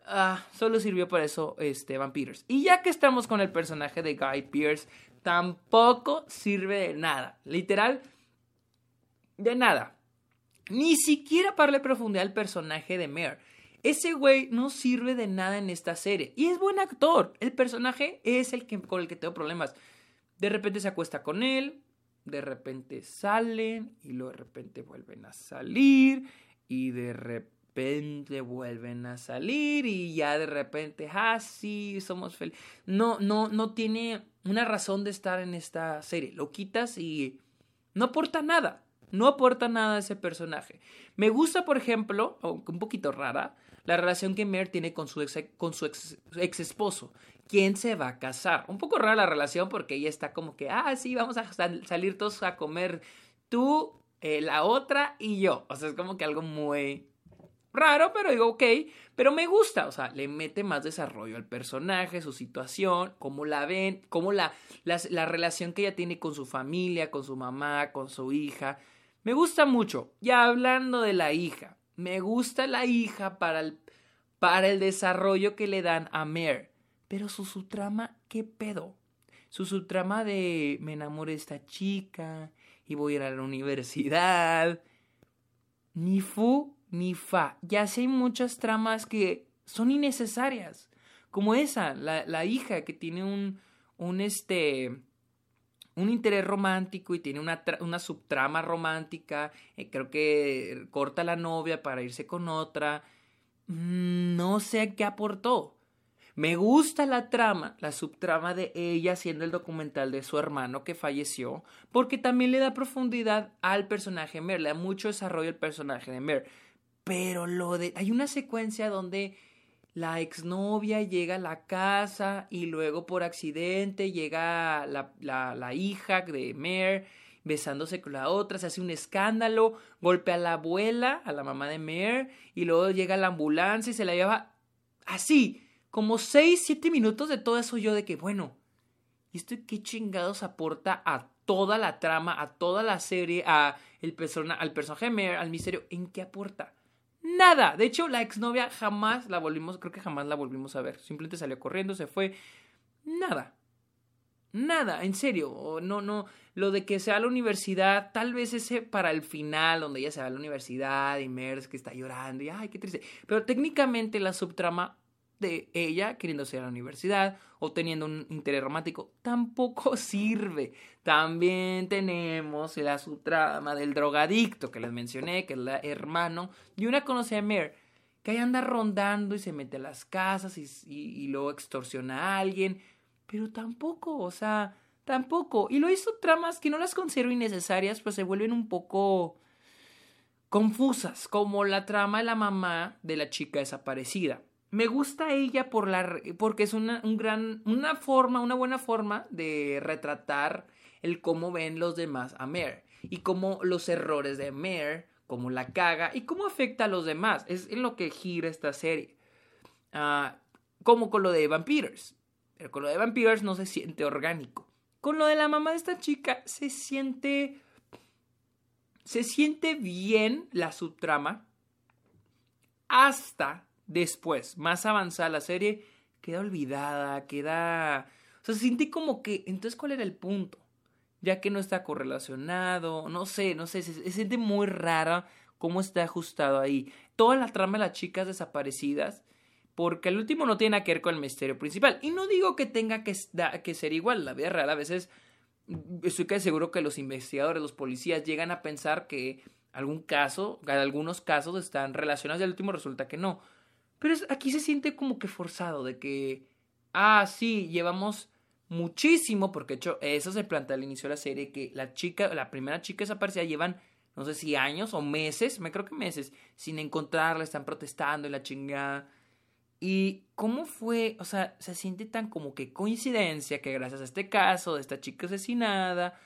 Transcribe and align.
Ah, 0.06 0.44
solo 0.52 0.80
sirvió 0.80 1.06
para 1.08 1.24
eso 1.24 1.56
este, 1.60 1.98
Van 1.98 2.12
Peters. 2.12 2.44
Y 2.48 2.64
ya 2.64 2.82
que 2.82 2.90
estamos 2.90 3.26
con 3.28 3.40
el 3.40 3.52
personaje 3.52 4.02
de 4.02 4.16
Guy 4.16 4.42
Pierce, 4.50 4.88
tampoco 5.22 6.24
sirve 6.26 6.88
de 6.88 6.94
nada. 6.94 7.38
Literal, 7.44 8.02
de 9.36 9.54
nada. 9.54 9.96
Ni 10.68 10.96
siquiera 10.96 11.54
para 11.54 11.72
darle 11.72 11.80
profundidad 11.82 12.26
al 12.26 12.32
personaje 12.32 12.98
de 12.98 13.08
Mare. 13.08 13.38
Ese 13.82 14.12
güey 14.12 14.48
no 14.50 14.70
sirve 14.70 15.14
de 15.14 15.26
nada 15.26 15.58
en 15.58 15.70
esta 15.70 15.96
serie. 15.96 16.32
Y 16.36 16.46
es 16.46 16.58
buen 16.58 16.78
actor. 16.78 17.32
El 17.40 17.52
personaje 17.52 18.20
es 18.24 18.52
el 18.52 18.66
que, 18.66 18.80
con 18.80 19.00
el 19.00 19.08
que 19.08 19.16
tengo 19.16 19.34
problemas. 19.34 19.74
De 20.38 20.48
repente 20.48 20.80
se 20.80 20.88
acuesta 20.88 21.22
con 21.22 21.42
él, 21.42 21.82
de 22.24 22.40
repente 22.40 23.02
salen 23.02 23.96
y 24.02 24.12
luego 24.12 24.32
de 24.32 24.38
repente 24.38 24.82
vuelven 24.82 25.24
a 25.26 25.32
salir 25.32 26.24
y 26.68 26.90
de 26.90 27.12
repente 27.12 28.40
vuelven 28.40 29.06
a 29.06 29.16
salir 29.16 29.86
y 29.86 30.14
ya 30.14 30.38
de 30.38 30.46
repente, 30.46 31.08
ah, 31.12 31.40
sí, 31.40 32.00
somos 32.00 32.36
felices. 32.36 32.60
No, 32.86 33.18
no, 33.20 33.48
no 33.48 33.74
tiene 33.74 34.22
una 34.44 34.64
razón 34.64 35.04
de 35.04 35.10
estar 35.10 35.40
en 35.40 35.54
esta 35.54 36.02
serie. 36.02 36.32
Lo 36.32 36.52
quitas 36.52 36.98
y 36.98 37.38
no 37.94 38.06
aporta 38.06 38.42
nada. 38.42 38.82
No 39.12 39.26
aporta 39.26 39.68
nada 39.68 39.96
a 39.96 39.98
ese 39.98 40.14
personaje. 40.14 40.80
Me 41.16 41.30
gusta, 41.30 41.64
por 41.64 41.76
ejemplo, 41.76 42.38
aunque 42.42 42.70
un 42.70 42.78
poquito 42.78 43.10
rara, 43.10 43.56
la 43.84 43.96
relación 43.96 44.34
que 44.34 44.44
Mer 44.44 44.68
tiene 44.68 44.92
con 44.92 45.08
su 45.08 45.22
ex, 45.22 45.38
con 45.56 45.72
su 45.72 45.86
ex, 45.86 46.60
esposo, 46.60 47.12
quien 47.48 47.76
se 47.76 47.94
va 47.94 48.08
a 48.08 48.18
casar. 48.18 48.64
Un 48.68 48.78
poco 48.78 48.98
rara 48.98 49.16
la 49.16 49.26
relación 49.26 49.68
porque 49.68 49.96
ella 49.96 50.08
está 50.08 50.32
como 50.32 50.56
que, 50.56 50.70
ah, 50.70 50.94
sí, 50.96 51.14
vamos 51.14 51.36
a 51.36 51.52
salir 51.52 52.18
todos 52.18 52.42
a 52.42 52.56
comer 52.56 53.02
tú, 53.48 53.92
eh, 54.20 54.40
la 54.40 54.64
otra 54.64 55.16
y 55.18 55.40
yo. 55.40 55.66
O 55.68 55.76
sea, 55.76 55.88
es 55.88 55.94
como 55.94 56.16
que 56.16 56.24
algo 56.24 56.42
muy 56.42 57.10
raro, 57.72 58.12
pero 58.12 58.30
digo, 58.30 58.48
ok, 58.48 58.62
pero 59.14 59.32
me 59.32 59.46
gusta, 59.46 59.86
o 59.86 59.92
sea, 59.92 60.10
le 60.10 60.28
mete 60.28 60.64
más 60.64 60.82
desarrollo 60.82 61.36
al 61.36 61.46
personaje, 61.46 62.22
su 62.22 62.32
situación, 62.32 63.14
cómo 63.18 63.44
la 63.44 63.66
ven, 63.66 64.02
cómo 64.08 64.32
la, 64.32 64.52
la, 64.84 65.26
relación 65.26 65.72
que 65.72 65.82
ella 65.82 65.96
tiene 65.96 66.18
con 66.18 66.34
su 66.34 66.46
familia, 66.46 67.10
con 67.10 67.24
su 67.24 67.36
mamá, 67.36 67.92
con 67.92 68.08
su 68.08 68.32
hija. 68.32 68.78
Me 69.22 69.32
gusta 69.32 69.66
mucho. 69.66 70.12
Ya 70.20 70.44
hablando 70.44 71.02
de 71.02 71.12
la 71.12 71.32
hija, 71.32 71.76
me 72.00 72.20
gusta 72.20 72.66
la 72.66 72.86
hija 72.86 73.38
para 73.38 73.60
el, 73.60 73.78
para 74.38 74.68
el 74.68 74.80
desarrollo 74.80 75.54
que 75.54 75.66
le 75.66 75.82
dan 75.82 76.08
a 76.12 76.24
Mare. 76.24 76.72
Pero 77.08 77.28
su, 77.28 77.44
su 77.44 77.64
trama, 77.64 78.16
¿qué 78.28 78.42
pedo? 78.42 78.96
Su, 79.48 79.66
su 79.66 79.86
trama 79.86 80.24
de 80.24 80.78
me 80.80 80.94
enamoré 80.94 81.32
de 81.32 81.38
esta 81.38 81.64
chica 81.66 82.50
y 82.86 82.94
voy 82.94 83.12
a 83.12 83.16
ir 83.16 83.22
a 83.22 83.30
la 83.30 83.42
universidad. 83.42 84.80
Ni 85.94 86.20
fu 86.20 86.76
ni 86.90 87.14
fa. 87.14 87.58
Ya 87.62 87.86
sé 87.86 88.02
hay 88.02 88.08
muchas 88.08 88.58
tramas 88.58 89.06
que 89.06 89.48
son 89.66 89.90
innecesarias. 89.90 90.88
Como 91.30 91.54
esa, 91.54 91.94
la, 91.94 92.24
la 92.26 92.44
hija 92.44 92.84
que 92.84 92.92
tiene 92.92 93.24
un, 93.24 93.60
un 93.96 94.20
este, 94.20 95.02
un 96.00 96.10
interés 96.10 96.44
romántico 96.44 97.14
y 97.14 97.20
tiene 97.20 97.40
una, 97.40 97.62
una 97.80 97.98
subtrama 97.98 98.62
romántica. 98.62 99.52
Eh, 99.76 99.90
creo 99.90 100.10
que 100.10 100.86
corta 100.90 101.22
a 101.22 101.24
la 101.24 101.36
novia 101.36 101.82
para 101.82 102.02
irse 102.02 102.26
con 102.26 102.48
otra. 102.48 103.04
Mm, 103.66 104.36
no 104.36 104.60
sé 104.60 104.94
qué 104.94 105.04
aportó. 105.04 105.76
Me 106.34 106.56
gusta 106.56 107.06
la 107.06 107.28
trama, 107.28 107.76
la 107.80 107.92
subtrama 107.92 108.54
de 108.54 108.72
ella 108.74 109.12
haciendo 109.12 109.44
el 109.44 109.50
documental 109.50 110.10
de 110.10 110.22
su 110.22 110.38
hermano 110.38 110.84
que 110.84 110.94
falleció, 110.94 111.64
porque 111.92 112.18
también 112.18 112.50
le 112.50 112.58
da 112.58 112.72
profundidad 112.72 113.52
al 113.60 113.88
personaje 113.88 114.40
Mer, 114.40 114.60
le 114.60 114.70
da 114.70 114.74
mucho 114.74 115.08
desarrollo 115.08 115.50
al 115.50 115.56
personaje 115.56 116.10
de 116.10 116.20
Mer. 116.20 116.46
Pero 117.04 117.46
lo 117.46 117.76
de. 117.78 117.92
Hay 117.96 118.10
una 118.10 118.26
secuencia 118.26 118.88
donde 118.88 119.36
la 119.94 120.20
exnovia 120.20 121.02
llega 121.02 121.36
a 121.36 121.38
la 121.38 121.66
casa 121.66 122.46
y 122.50 122.66
luego 122.66 123.06
por 123.06 123.22
accidente 123.22 124.12
llega 124.12 124.86
la, 124.86 125.12
la, 125.20 125.74
hija 125.74 126.22
de 126.22 126.54
Mer 126.54 127.06
besándose 127.42 128.00
con 128.00 128.12
la 128.12 128.28
otra, 128.28 128.58
se 128.58 128.66
hace 128.66 128.80
un 128.80 128.90
escándalo, 128.90 129.74
golpea 130.00 130.34
a 130.34 130.38
la 130.38 130.52
abuela, 130.54 131.22
a 131.24 131.32
la 131.32 131.42
mamá 131.42 131.68
de 131.68 131.78
Mer, 131.78 132.30
y 132.54 132.64
luego 132.64 132.90
llega 132.90 133.16
la 133.16 133.28
ambulancia 133.28 133.90
y 133.90 133.94
se 133.94 134.04
la 134.04 134.14
lleva 134.14 134.52
así, 135.06 135.66
como 135.90 136.18
seis, 136.18 136.62
siete 136.64 136.90
minutos 136.90 137.28
de 137.28 137.38
todo 137.38 137.58
eso 137.58 137.78
yo 137.78 137.94
de 137.94 138.04
que, 138.04 138.16
bueno, 138.16 138.56
¿y 139.32 139.38
esto 139.38 139.56
qué 139.66 139.82
chingados 139.82 140.42
aporta 140.42 141.02
a 141.04 141.28
toda 141.46 141.78
la 141.78 141.98
trama, 141.98 142.40
a 142.40 142.52
toda 142.52 142.82
la 142.82 143.00
serie, 143.00 143.42
a 143.46 143.76
el 144.02 144.12
persona, 144.12 144.54
al 144.54 144.72
personaje 144.72 145.06
de 145.06 145.10
Mer, 145.10 145.36
al 145.36 145.50
misterio? 145.50 145.84
¿En 145.90 146.08
qué 146.08 146.22
aporta? 146.22 146.74
Nada. 147.36 147.76
De 147.76 147.84
hecho, 147.84 148.08
la 148.08 148.22
exnovia 148.22 148.70
jamás 148.70 149.28
la 149.28 149.38
volvimos, 149.38 149.78
creo 149.78 149.92
que 149.92 150.00
jamás 150.00 150.26
la 150.26 150.34
volvimos 150.34 150.76
a 150.76 150.82
ver. 150.82 150.98
Simplemente 150.98 151.36
salió 151.36 151.58
corriendo, 151.58 151.94
se 151.94 152.06
fue. 152.06 152.34
Nada. 153.04 153.54
Nada, 154.52 155.04
en 155.04 155.14
serio. 155.14 155.78
No, 155.82 156.00
no. 156.00 156.26
Lo 156.54 156.70
de 156.70 156.84
que 156.84 156.98
sea 156.98 157.16
a 157.16 157.20
la 157.20 157.28
universidad, 157.28 158.10
tal 158.12 158.34
vez 158.34 158.52
ese 158.52 158.82
para 158.82 159.10
el 159.10 159.22
final, 159.22 159.80
donde 159.80 160.00
ella 160.00 160.10
se 160.10 160.20
va 160.20 160.26
a 160.26 160.30
la 160.30 160.38
universidad 160.38 161.18
y 161.18 161.28
Mers 161.28 161.68
que 161.68 161.76
está 161.76 161.94
llorando 161.94 162.42
y 162.42 162.48
ay, 162.48 162.68
qué 162.68 162.78
triste. 162.78 163.00
Pero 163.26 163.44
técnicamente 163.44 164.18
la 164.18 164.32
subtrama 164.32 164.98
de 165.38 165.70
ella 165.72 166.18
queriéndose 166.18 166.56
ir 166.56 166.60
a 166.60 166.66
la 166.66 166.70
universidad 166.70 167.38
o 167.60 167.72
teniendo 167.72 168.06
un 168.06 168.26
interés 168.30 168.62
romántico 168.62 169.12
tampoco 169.22 169.96
sirve. 169.96 170.72
También 171.02 171.88
tenemos 171.88 172.76
la 172.76 172.98
subtrama 172.98 173.74
del 173.74 173.94
drogadicto 173.94 174.70
que 174.70 174.80
les 174.80 174.92
mencioné, 174.92 175.46
que 175.46 175.54
es 175.54 175.58
la 175.58 175.78
hermano 175.78 176.50
y 176.76 176.86
una 176.86 177.04
conoce 177.04 177.36
a 177.36 177.42
Mer 177.42 177.74
que 178.22 178.32
ahí 178.32 178.36
anda 178.36 178.60
rondando 178.60 179.34
y 179.34 179.38
se 179.38 179.52
mete 179.52 179.78
a 179.78 179.80
las 179.80 180.04
casas 180.04 180.58
y, 180.58 180.66
y, 180.86 181.26
luego 181.28 181.50
extorsiona 181.50 182.18
a 182.20 182.38
alguien, 182.38 182.82
pero 183.26 183.50
tampoco, 183.50 184.18
o 184.18 184.30
sea, 184.30 184.76
tampoco. 185.04 185.68
Y 185.70 185.78
lo 185.78 185.88
hizo 185.88 186.10
tramas 186.20 186.60
que 186.60 186.68
no 186.68 186.76
las 186.76 186.94
considero 186.94 187.30
innecesarias, 187.30 188.02
pues 188.02 188.14
se 188.14 188.22
vuelven 188.22 188.52
un 188.52 188.68
poco 188.68 189.38
confusas, 190.50 191.28
como 191.28 191.64
la 191.64 191.86
trama 191.86 192.18
de 192.18 192.24
la 192.24 192.34
mamá 192.34 192.98
de 193.02 193.16
la 193.16 193.30
chica 193.30 193.60
desaparecida 193.60 194.42
me 194.70 194.86
gusta 194.86 195.32
ella 195.32 195.68
por 195.68 195.88
la, 195.88 196.20
porque 196.38 196.62
es 196.62 196.74
una, 196.74 197.00
un 197.04 197.16
gran, 197.16 197.62
una 197.64 197.96
forma, 197.96 198.40
una 198.40 198.54
buena 198.54 198.78
forma 198.78 199.26
de 199.30 199.80
retratar 199.82 200.66
el 201.02 201.20
cómo 201.20 201.52
ven 201.52 201.78
los 201.78 201.96
demás 201.96 202.34
a 202.38 202.46
Mare 202.46 202.84
y 203.02 203.18
cómo 203.18 203.60
los 203.62 203.88
errores 203.88 204.38
de 204.38 204.52
Mare, 204.52 205.08
cómo 205.26 205.50
la 205.50 205.72
caga 205.72 206.10
y 206.14 206.22
cómo 206.22 206.46
afecta 206.46 206.84
a 206.84 206.88
los 206.88 207.04
demás. 207.04 207.44
Es 207.48 207.68
en 207.70 207.82
lo 207.82 207.96
que 207.96 208.10
gira 208.10 208.48
esta 208.48 208.72
serie. 208.72 209.16
Ah, 209.92 210.38
como 210.82 211.10
con 211.10 211.22
lo 211.22 211.32
de 211.32 211.46
Vampires. 211.48 212.16
Pero 212.56 212.70
con 212.70 212.82
lo 212.82 212.88
de 212.88 212.98
Vampires 212.98 213.42
no 213.42 213.54
se 213.54 213.66
siente 213.66 214.04
orgánico. 214.04 214.70
Con 215.00 215.18
lo 215.18 215.26
de 215.26 215.34
la 215.34 215.48
mamá 215.48 215.70
de 215.70 215.76
esta 215.76 215.98
chica 215.98 216.42
se 216.44 216.70
siente... 216.70 217.60
Se 219.04 219.24
siente 219.24 219.74
bien 219.74 220.48
la 220.52 220.72
subtrama 220.72 221.46
hasta 222.86 223.66
después, 223.86 224.58
más 224.58 224.84
avanzada 224.84 225.30
la 225.30 225.40
serie, 225.40 225.86
queda 226.20 226.40
olvidada, 226.40 227.26
queda... 227.26 228.10
O 228.42 228.44
sea, 228.44 228.54
se 228.54 228.60
siente 228.60 228.90
como 228.90 229.22
que... 229.22 229.42
Entonces, 229.46 229.76
¿cuál 229.76 229.92
era 229.92 230.02
el 230.02 230.12
punto? 230.12 230.58
Ya 231.20 231.40
que 231.40 231.50
no 231.50 231.58
está 231.58 231.84
correlacionado, 231.84 233.08
no 233.08 233.26
sé, 233.26 233.54
no 233.54 233.66
sé, 233.66 233.82
se, 233.82 234.10
siente 234.10 234.38
muy 234.38 234.66
rara 234.66 235.28
cómo 235.58 235.80
está 235.80 236.02
ajustado 236.02 236.58
ahí. 236.58 236.92
Toda 237.16 237.36
la 237.36 237.48
trama 237.48 237.78
de 237.78 237.86
las 237.86 237.92
chicas 237.92 238.26
desaparecidas, 238.26 239.22
porque 239.74 240.08
el 240.08 240.16
último 240.16 240.46
no 240.46 240.56
tiene 240.56 240.82
que 240.82 240.94
ver 240.94 241.02
con 241.02 241.14
el 241.14 241.20
misterio 241.20 241.58
principal. 241.58 241.98
Y 242.02 242.10
no 242.10 242.26
digo 242.26 242.56
que 242.56 242.66
tenga 242.66 243.04
que, 243.04 243.14
que 243.62 243.74
ser 243.74 243.92
igual, 243.92 244.24
la 244.24 244.34
vida 244.34 244.50
real 244.50 244.70
a 244.70 244.74
veces 244.74 245.10
estoy 246.02 246.26
casi 246.26 246.44
seguro 246.44 246.70
que 246.70 246.80
los 246.80 246.98
investigadores, 246.98 247.62
los 247.62 247.72
policías 247.72 248.24
llegan 248.24 248.50
a 248.50 248.62
pensar 248.62 249.06
que 249.06 249.42
algún 249.72 250.02
caso, 250.02 250.60
algunos 250.66 251.20
casos 251.20 251.62
están 251.62 251.94
relacionados 251.94 252.40
y 252.40 252.44
al 252.44 252.50
último 252.50 252.72
resulta 252.72 253.08
que 253.08 253.16
no. 253.16 253.40
Pero 253.98 254.14
aquí 254.28 254.50
se 254.50 254.60
siente 254.60 254.96
como 254.96 255.18
que 255.18 255.28
forzado 255.28 255.84
de 255.84 255.98
que, 255.98 256.46
ah, 256.92 257.26
sí, 257.26 257.68
llevamos 257.68 258.30
muchísimo, 258.70 259.50
porque 259.52 259.74
de 259.74 259.78
hecho 259.78 259.98
eso 260.00 260.32
se 260.32 260.44
plantea 260.44 260.76
al 260.76 260.84
inicio 260.84 261.08
de 261.08 261.14
la 261.14 261.20
serie, 261.20 261.50
que 261.50 261.72
la 261.74 261.92
chica, 261.92 262.32
la 262.32 262.50
primera 262.50 262.80
chica 262.80 263.02
desaparecida 263.02 263.44
llevan, 263.44 263.80
no 264.16 264.24
sé 264.24 264.34
si 264.34 264.54
años 264.54 264.94
o 264.94 265.02
meses, 265.02 265.60
me 265.60 265.72
creo 265.72 265.84
que 265.84 265.94
meses, 265.94 266.32
sin 266.54 266.78
encontrarla, 266.78 267.44
están 267.44 267.64
protestando 267.64 268.28
y 268.28 268.30
la 268.30 268.42
chingada. 268.42 269.10
Y 269.80 270.24
cómo 270.36 270.66
fue, 270.66 271.16
o 271.18 271.24
sea, 271.24 271.56
se 271.58 271.74
siente 271.74 272.06
tan 272.06 272.28
como 272.28 272.54
que 272.54 272.72
coincidencia 272.72 273.60
que 273.60 273.72
gracias 273.72 274.02
a 274.02 274.04
este 274.04 274.28
caso 274.28 274.76
de 274.76 274.82
esta 274.82 275.00
chica 275.00 275.26
asesinada, 275.26 276.18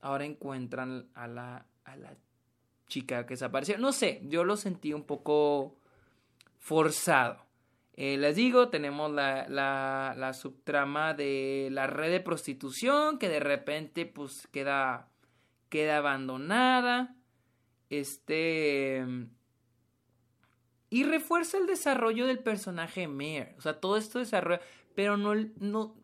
ahora 0.00 0.26
encuentran 0.26 1.08
a 1.14 1.26
la, 1.26 1.66
a 1.84 1.96
la 1.96 2.14
chica 2.88 3.24
que 3.24 3.34
desapareció. 3.34 3.78
No 3.78 3.92
sé, 3.92 4.20
yo 4.24 4.44
lo 4.44 4.56
sentí 4.56 4.92
un 4.92 5.04
poco 5.04 5.76
forzado. 6.58 7.45
Eh, 7.96 8.18
les 8.18 8.36
digo, 8.36 8.68
tenemos 8.68 9.10
la, 9.10 9.46
la, 9.48 10.32
subtrama 10.34 11.14
de 11.14 11.70
la 11.72 11.86
red 11.86 12.10
de 12.10 12.20
prostitución 12.20 13.18
que 13.18 13.30
de 13.30 13.40
repente 13.40 14.04
pues 14.04 14.46
queda, 14.48 15.10
queda 15.70 15.98
abandonada. 15.98 17.16
Este... 17.88 19.04
Y 20.88 21.04
refuerza 21.04 21.58
el 21.58 21.66
desarrollo 21.66 22.26
del 22.26 22.38
personaje 22.38 23.08
Mare. 23.08 23.54
O 23.58 23.60
sea, 23.62 23.80
todo 23.80 23.96
esto 23.96 24.18
desarrolla... 24.18 24.60
Pero 24.94 25.16
no, 25.16 25.34
no... 25.58 25.96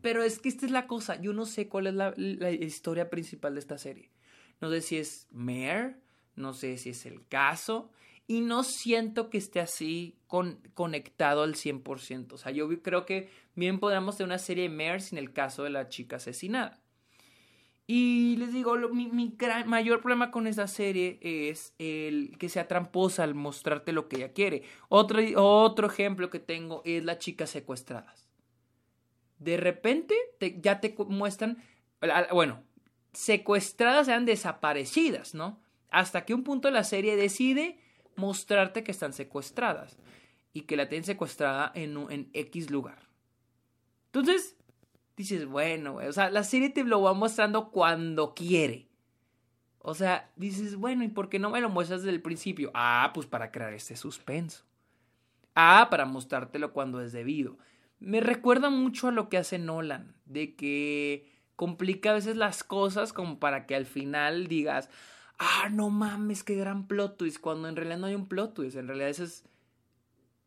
Pero 0.00 0.22
es 0.22 0.38
que 0.38 0.48
esta 0.48 0.66
es 0.66 0.72
la 0.72 0.86
cosa. 0.86 1.20
Yo 1.20 1.32
no 1.32 1.46
sé 1.46 1.68
cuál 1.68 1.88
es 1.88 1.94
la, 1.94 2.14
la 2.16 2.50
historia 2.50 3.10
principal 3.10 3.54
de 3.54 3.60
esta 3.60 3.78
serie. 3.78 4.12
No 4.60 4.70
sé 4.70 4.82
si 4.82 4.98
es 4.98 5.26
Mare. 5.30 5.96
No 6.36 6.52
sé 6.52 6.76
si 6.78 6.90
es 6.90 7.06
el 7.06 7.26
caso 7.26 7.90
y 8.26 8.40
no 8.40 8.62
siento 8.64 9.30
que 9.30 9.38
esté 9.38 9.60
así 9.60 10.16
con, 10.26 10.60
conectado 10.74 11.42
al 11.42 11.54
100%. 11.54 12.32
O 12.32 12.38
sea, 12.38 12.52
yo 12.52 12.68
creo 12.82 13.04
que 13.04 13.28
bien 13.54 13.78
podríamos 13.78 14.16
tener 14.16 14.28
una 14.28 14.38
serie 14.38 14.68
de 14.68 14.74
Mare 14.74 15.00
sin 15.00 15.18
el 15.18 15.32
caso 15.32 15.64
de 15.64 15.70
la 15.70 15.88
chica 15.88 16.16
asesinada. 16.16 16.80
Y 17.86 18.36
les 18.36 18.52
digo, 18.54 18.76
mi, 18.88 19.10
mayor 19.66 20.00
problema 20.00 20.30
con 20.30 20.46
esta 20.46 20.66
serie 20.66 21.18
es 21.20 21.74
el 21.78 22.36
que 22.38 22.48
sea 22.48 22.66
tramposa 22.66 23.24
al 23.24 23.34
mostrarte 23.34 23.92
lo 23.92 24.08
que 24.08 24.16
ella 24.16 24.32
quiere. 24.32 24.62
Otro, 24.88 25.20
otro 25.36 25.86
ejemplo 25.86 26.30
que 26.30 26.40
tengo 26.40 26.80
es 26.86 27.04
las 27.04 27.18
chicas 27.18 27.50
secuestradas. 27.50 28.30
De 29.38 29.58
repente 29.58 30.14
ya 30.62 30.80
te 30.80 30.94
muestran, 31.08 31.58
bueno, 32.32 32.62
secuestradas 33.12 34.06
sean 34.06 34.24
desaparecidas, 34.24 35.34
¿no? 35.34 35.60
hasta 35.94 36.24
que 36.24 36.34
un 36.34 36.42
punto 36.42 36.68
de 36.68 36.74
la 36.74 36.84
serie 36.84 37.16
decide 37.16 37.78
mostrarte 38.16 38.84
que 38.84 38.90
están 38.90 39.12
secuestradas 39.12 39.96
y 40.52 40.62
que 40.62 40.76
la 40.76 40.88
tienen 40.88 41.04
secuestrada 41.04 41.72
en, 41.74 41.96
en 42.10 42.30
X 42.32 42.70
lugar. 42.70 42.98
Entonces, 44.06 44.56
dices, 45.16 45.46
bueno, 45.46 45.96
o 45.96 46.12
sea, 46.12 46.30
la 46.30 46.44
serie 46.44 46.70
te 46.70 46.84
lo 46.84 47.02
va 47.02 47.14
mostrando 47.14 47.70
cuando 47.70 48.34
quiere. 48.34 48.88
O 49.78 49.94
sea, 49.94 50.30
dices, 50.36 50.76
bueno, 50.76 51.04
¿y 51.04 51.08
por 51.08 51.28
qué 51.28 51.38
no 51.38 51.50
me 51.50 51.60
lo 51.60 51.68
muestras 51.68 52.02
desde 52.02 52.14
el 52.14 52.22
principio? 52.22 52.70
Ah, 52.72 53.10
pues 53.12 53.26
para 53.26 53.50
crear 53.50 53.72
este 53.74 53.96
suspenso. 53.96 54.64
Ah, 55.54 55.88
para 55.90 56.06
mostrártelo 56.06 56.72
cuando 56.72 57.00
es 57.00 57.12
debido. 57.12 57.58
Me 58.00 58.20
recuerda 58.20 58.70
mucho 58.70 59.08
a 59.08 59.12
lo 59.12 59.28
que 59.28 59.36
hace 59.36 59.58
Nolan, 59.58 60.14
de 60.24 60.54
que 60.56 61.30
complica 61.56 62.10
a 62.10 62.14
veces 62.14 62.36
las 62.36 62.64
cosas 62.64 63.12
como 63.12 63.38
para 63.38 63.66
que 63.66 63.74
al 63.74 63.86
final 63.86 64.46
digas, 64.46 64.88
ah, 65.38 65.68
no 65.70 65.90
mames, 65.90 66.44
qué 66.44 66.54
gran 66.54 66.86
plot 66.86 67.16
twist, 67.16 67.40
cuando 67.40 67.68
en 67.68 67.76
realidad 67.76 67.98
no 67.98 68.06
hay 68.06 68.14
un 68.14 68.26
plot 68.26 68.54
twist, 68.54 68.76
en 68.76 68.88
realidad 68.88 69.08
ese 69.08 69.24
es, 69.24 69.44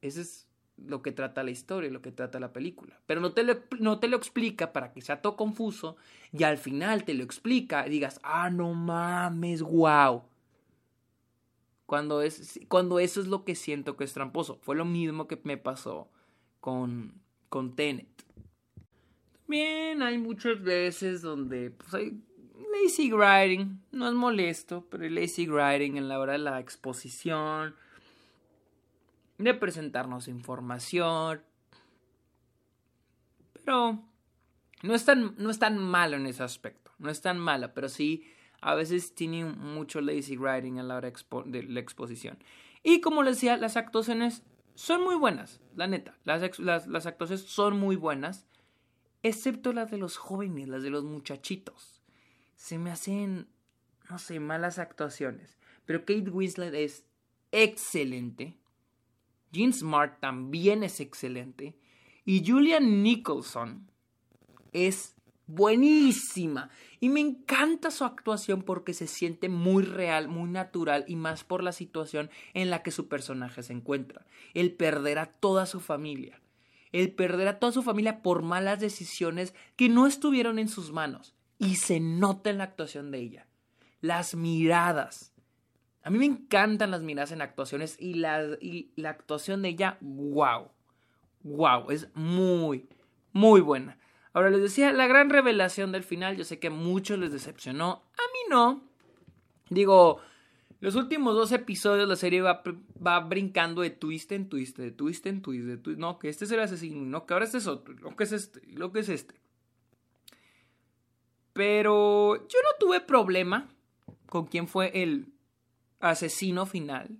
ese 0.01 0.21
es 0.21 0.47
lo 0.77 1.01
que 1.01 1.11
trata 1.11 1.43
la 1.43 1.51
historia, 1.51 1.89
lo 1.89 2.01
que 2.01 2.11
trata 2.11 2.39
la 2.39 2.53
película. 2.53 2.99
Pero 3.05 3.19
no 3.19 3.33
te, 3.33 3.43
lo, 3.43 3.55
no 3.79 3.99
te 3.99 4.07
lo 4.07 4.17
explica 4.17 4.73
para 4.73 4.93
que 4.93 5.01
sea 5.01 5.21
todo 5.21 5.35
confuso 5.35 5.97
y 6.31 6.43
al 6.43 6.57
final 6.57 7.03
te 7.03 7.13
lo 7.13 7.23
explica 7.23 7.87
y 7.87 7.89
digas, 7.89 8.19
ah, 8.23 8.49
no 8.49 8.73
mames, 8.73 9.61
wow. 9.61 10.23
Cuando, 11.85 12.21
es, 12.21 12.59
cuando 12.67 12.99
eso 12.99 13.21
es 13.21 13.27
lo 13.27 13.43
que 13.43 13.55
siento 13.55 13.95
que 13.95 14.03
es 14.03 14.13
tramposo. 14.13 14.59
Fue 14.61 14.75
lo 14.75 14.85
mismo 14.85 15.27
que 15.27 15.39
me 15.43 15.57
pasó 15.57 16.09
con, 16.59 17.13
con 17.49 17.75
Tenet. 17.75 18.07
También 19.47 20.01
hay 20.03 20.17
muchas 20.17 20.61
veces 20.61 21.21
donde 21.21 21.71
pues, 21.71 21.93
hay 21.93 22.21
lazy 22.83 23.11
writing. 23.11 23.81
No 23.91 24.07
es 24.07 24.13
molesto, 24.13 24.85
pero 24.89 25.03
hay 25.03 25.09
lazy 25.09 25.47
writing 25.47 25.97
en 25.97 26.07
la 26.07 26.19
hora 26.19 26.33
de 26.33 26.39
la 26.39 26.59
exposición 26.59 27.75
de 29.37 29.53
presentarnos 29.53 30.27
información. 30.27 31.41
Pero 33.53 34.03
no 34.83 34.95
es 34.95 35.05
tan, 35.05 35.35
no 35.37 35.49
es 35.49 35.59
tan 35.59 35.77
malo 35.77 36.17
en 36.17 36.25
ese 36.25 36.43
aspecto. 36.43 36.91
No 36.97 37.09
es 37.09 37.21
tan 37.21 37.37
malo, 37.37 37.73
pero 37.73 37.89
sí 37.89 38.23
a 38.61 38.75
veces 38.75 39.13
tiene 39.13 39.45
mucho 39.45 40.01
lazy 40.01 40.35
writing 40.37 40.79
a 40.79 40.83
la 40.83 40.95
hora 40.95 41.11
de 41.45 41.63
la 41.63 41.79
exposición. 41.79 42.37
Y 42.83 43.01
como 43.01 43.23
les 43.23 43.35
decía, 43.35 43.57
las 43.57 43.77
actuaciones 43.77 44.43
son 44.75 45.03
muy 45.03 45.15
buenas, 45.15 45.59
la 45.75 45.87
neta. 45.87 46.17
Las, 46.23 46.59
las, 46.59 46.87
las 46.87 47.05
actuaciones 47.05 47.45
son 47.45 47.79
muy 47.79 47.95
buenas, 47.95 48.47
excepto 49.23 49.73
las 49.73 49.91
de 49.91 49.97
los 49.97 50.17
jóvenes, 50.17 50.67
las 50.67 50.83
de 50.83 50.89
los 50.89 51.03
muchachitos. 51.03 51.96
Se 52.57 52.77
me 52.77 52.91
hacen, 52.91 53.47
no 54.09 54.19
sé, 54.19 54.41
malas 54.41 54.79
actuaciones. 54.79 55.57
Pero 55.85 56.01
Kate 56.01 56.29
Winslet 56.29 56.73
es 56.73 57.05
excelente. 57.51 58.57
Jean 59.51 59.71
Smart 59.71 60.19
también 60.19 60.83
es 60.83 60.99
excelente. 60.99 61.77
Y 62.25 62.43
Julian 62.45 63.03
Nicholson 63.03 63.89
es 64.73 65.15
buenísima. 65.45 66.69
Y 66.99 67.09
me 67.09 67.21
encanta 67.21 67.89
su 67.89 68.03
actuación 68.03 68.63
porque 68.63 68.93
se 68.93 69.07
siente 69.07 69.47
muy 69.49 69.83
real, 69.83 70.27
muy 70.27 70.49
natural 70.49 71.05
y 71.07 71.15
más 71.15 71.43
por 71.43 71.63
la 71.63 71.71
situación 71.71 72.29
en 72.53 72.69
la 72.69 72.83
que 72.83 72.91
su 72.91 73.07
personaje 73.07 73.63
se 73.63 73.73
encuentra. 73.73 74.25
El 74.53 74.73
perder 74.73 75.19
a 75.19 75.27
toda 75.27 75.65
su 75.65 75.79
familia. 75.79 76.41
El 76.91 77.13
perder 77.13 77.47
a 77.47 77.59
toda 77.59 77.71
su 77.71 77.83
familia 77.83 78.21
por 78.21 78.41
malas 78.41 78.79
decisiones 78.79 79.53
que 79.75 79.89
no 79.89 80.07
estuvieron 80.07 80.59
en 80.59 80.67
sus 80.67 80.91
manos. 80.91 81.36
Y 81.59 81.75
se 81.75 81.99
nota 81.99 82.49
en 82.49 82.59
la 82.59 82.65
actuación 82.65 83.11
de 83.11 83.19
ella. 83.19 83.47
Las 84.01 84.35
miradas, 84.35 85.33
a 86.07 86.09
mí 86.09 86.19
me 86.19 86.25
encantan 86.25 86.91
las 86.91 87.01
miradas 87.01 87.33
en 87.33 87.41
actuaciones 87.41 87.97
y 87.99 88.13
la, 88.13 88.41
y 88.61 88.91
la 88.95 89.09
actuación 89.09 89.61
de 89.61 89.69
ella, 89.69 89.97
wow. 89.99 90.69
Wow, 91.43 91.91
es 91.91 92.07
muy, 92.15 92.87
muy 93.33 93.59
buena. 93.59 93.97
Ahora 94.31 94.49
les 94.49 94.61
decía, 94.61 94.93
la 94.93 95.07
gran 95.07 95.29
revelación 95.29 95.91
del 95.91 96.03
final, 96.03 96.37
yo 96.37 96.45
sé 96.45 96.59
que 96.59 96.67
a 96.67 96.71
muchos 96.71 97.19
les 97.19 97.33
decepcionó, 97.33 98.03
a 98.13 98.23
mí 98.31 98.39
no. 98.49 98.83
Digo, 99.69 100.21
los 100.79 100.95
últimos 100.95 101.35
dos 101.35 101.51
episodios 101.51 102.07
la 102.07 102.15
serie 102.15 102.41
va, 102.41 102.63
va 103.05 103.19
brincando 103.19 103.81
de 103.81 103.89
twist 103.89 104.31
en 104.31 104.47
twist, 104.47 104.77
de 104.77 104.91
twist 104.91 105.25
en 105.25 105.41
twist, 105.41 105.65
de 105.65 105.77
twist. 105.77 105.99
No, 105.99 106.19
que 106.19 106.29
este 106.29 106.45
es 106.45 106.51
el 106.51 106.61
asesino, 106.61 107.01
no, 107.01 107.25
que 107.25 107.33
ahora 107.33 107.45
este 107.45 107.57
es 107.57 107.67
otro, 107.67 107.93
lo 107.95 108.15
que 108.15 108.23
es 108.23 108.31
este, 108.31 108.61
lo 108.67 108.93
que 108.93 108.99
es 108.99 109.09
este. 109.09 109.35
Pero 111.57 112.35
yo 112.47 112.59
no 112.61 112.69
tuve 112.79 113.01
problema 113.01 113.67
con 114.27 114.45
quién 114.45 114.67
fue 114.67 114.91
el 114.93 115.25
asesino 115.99 116.67
final. 116.67 117.17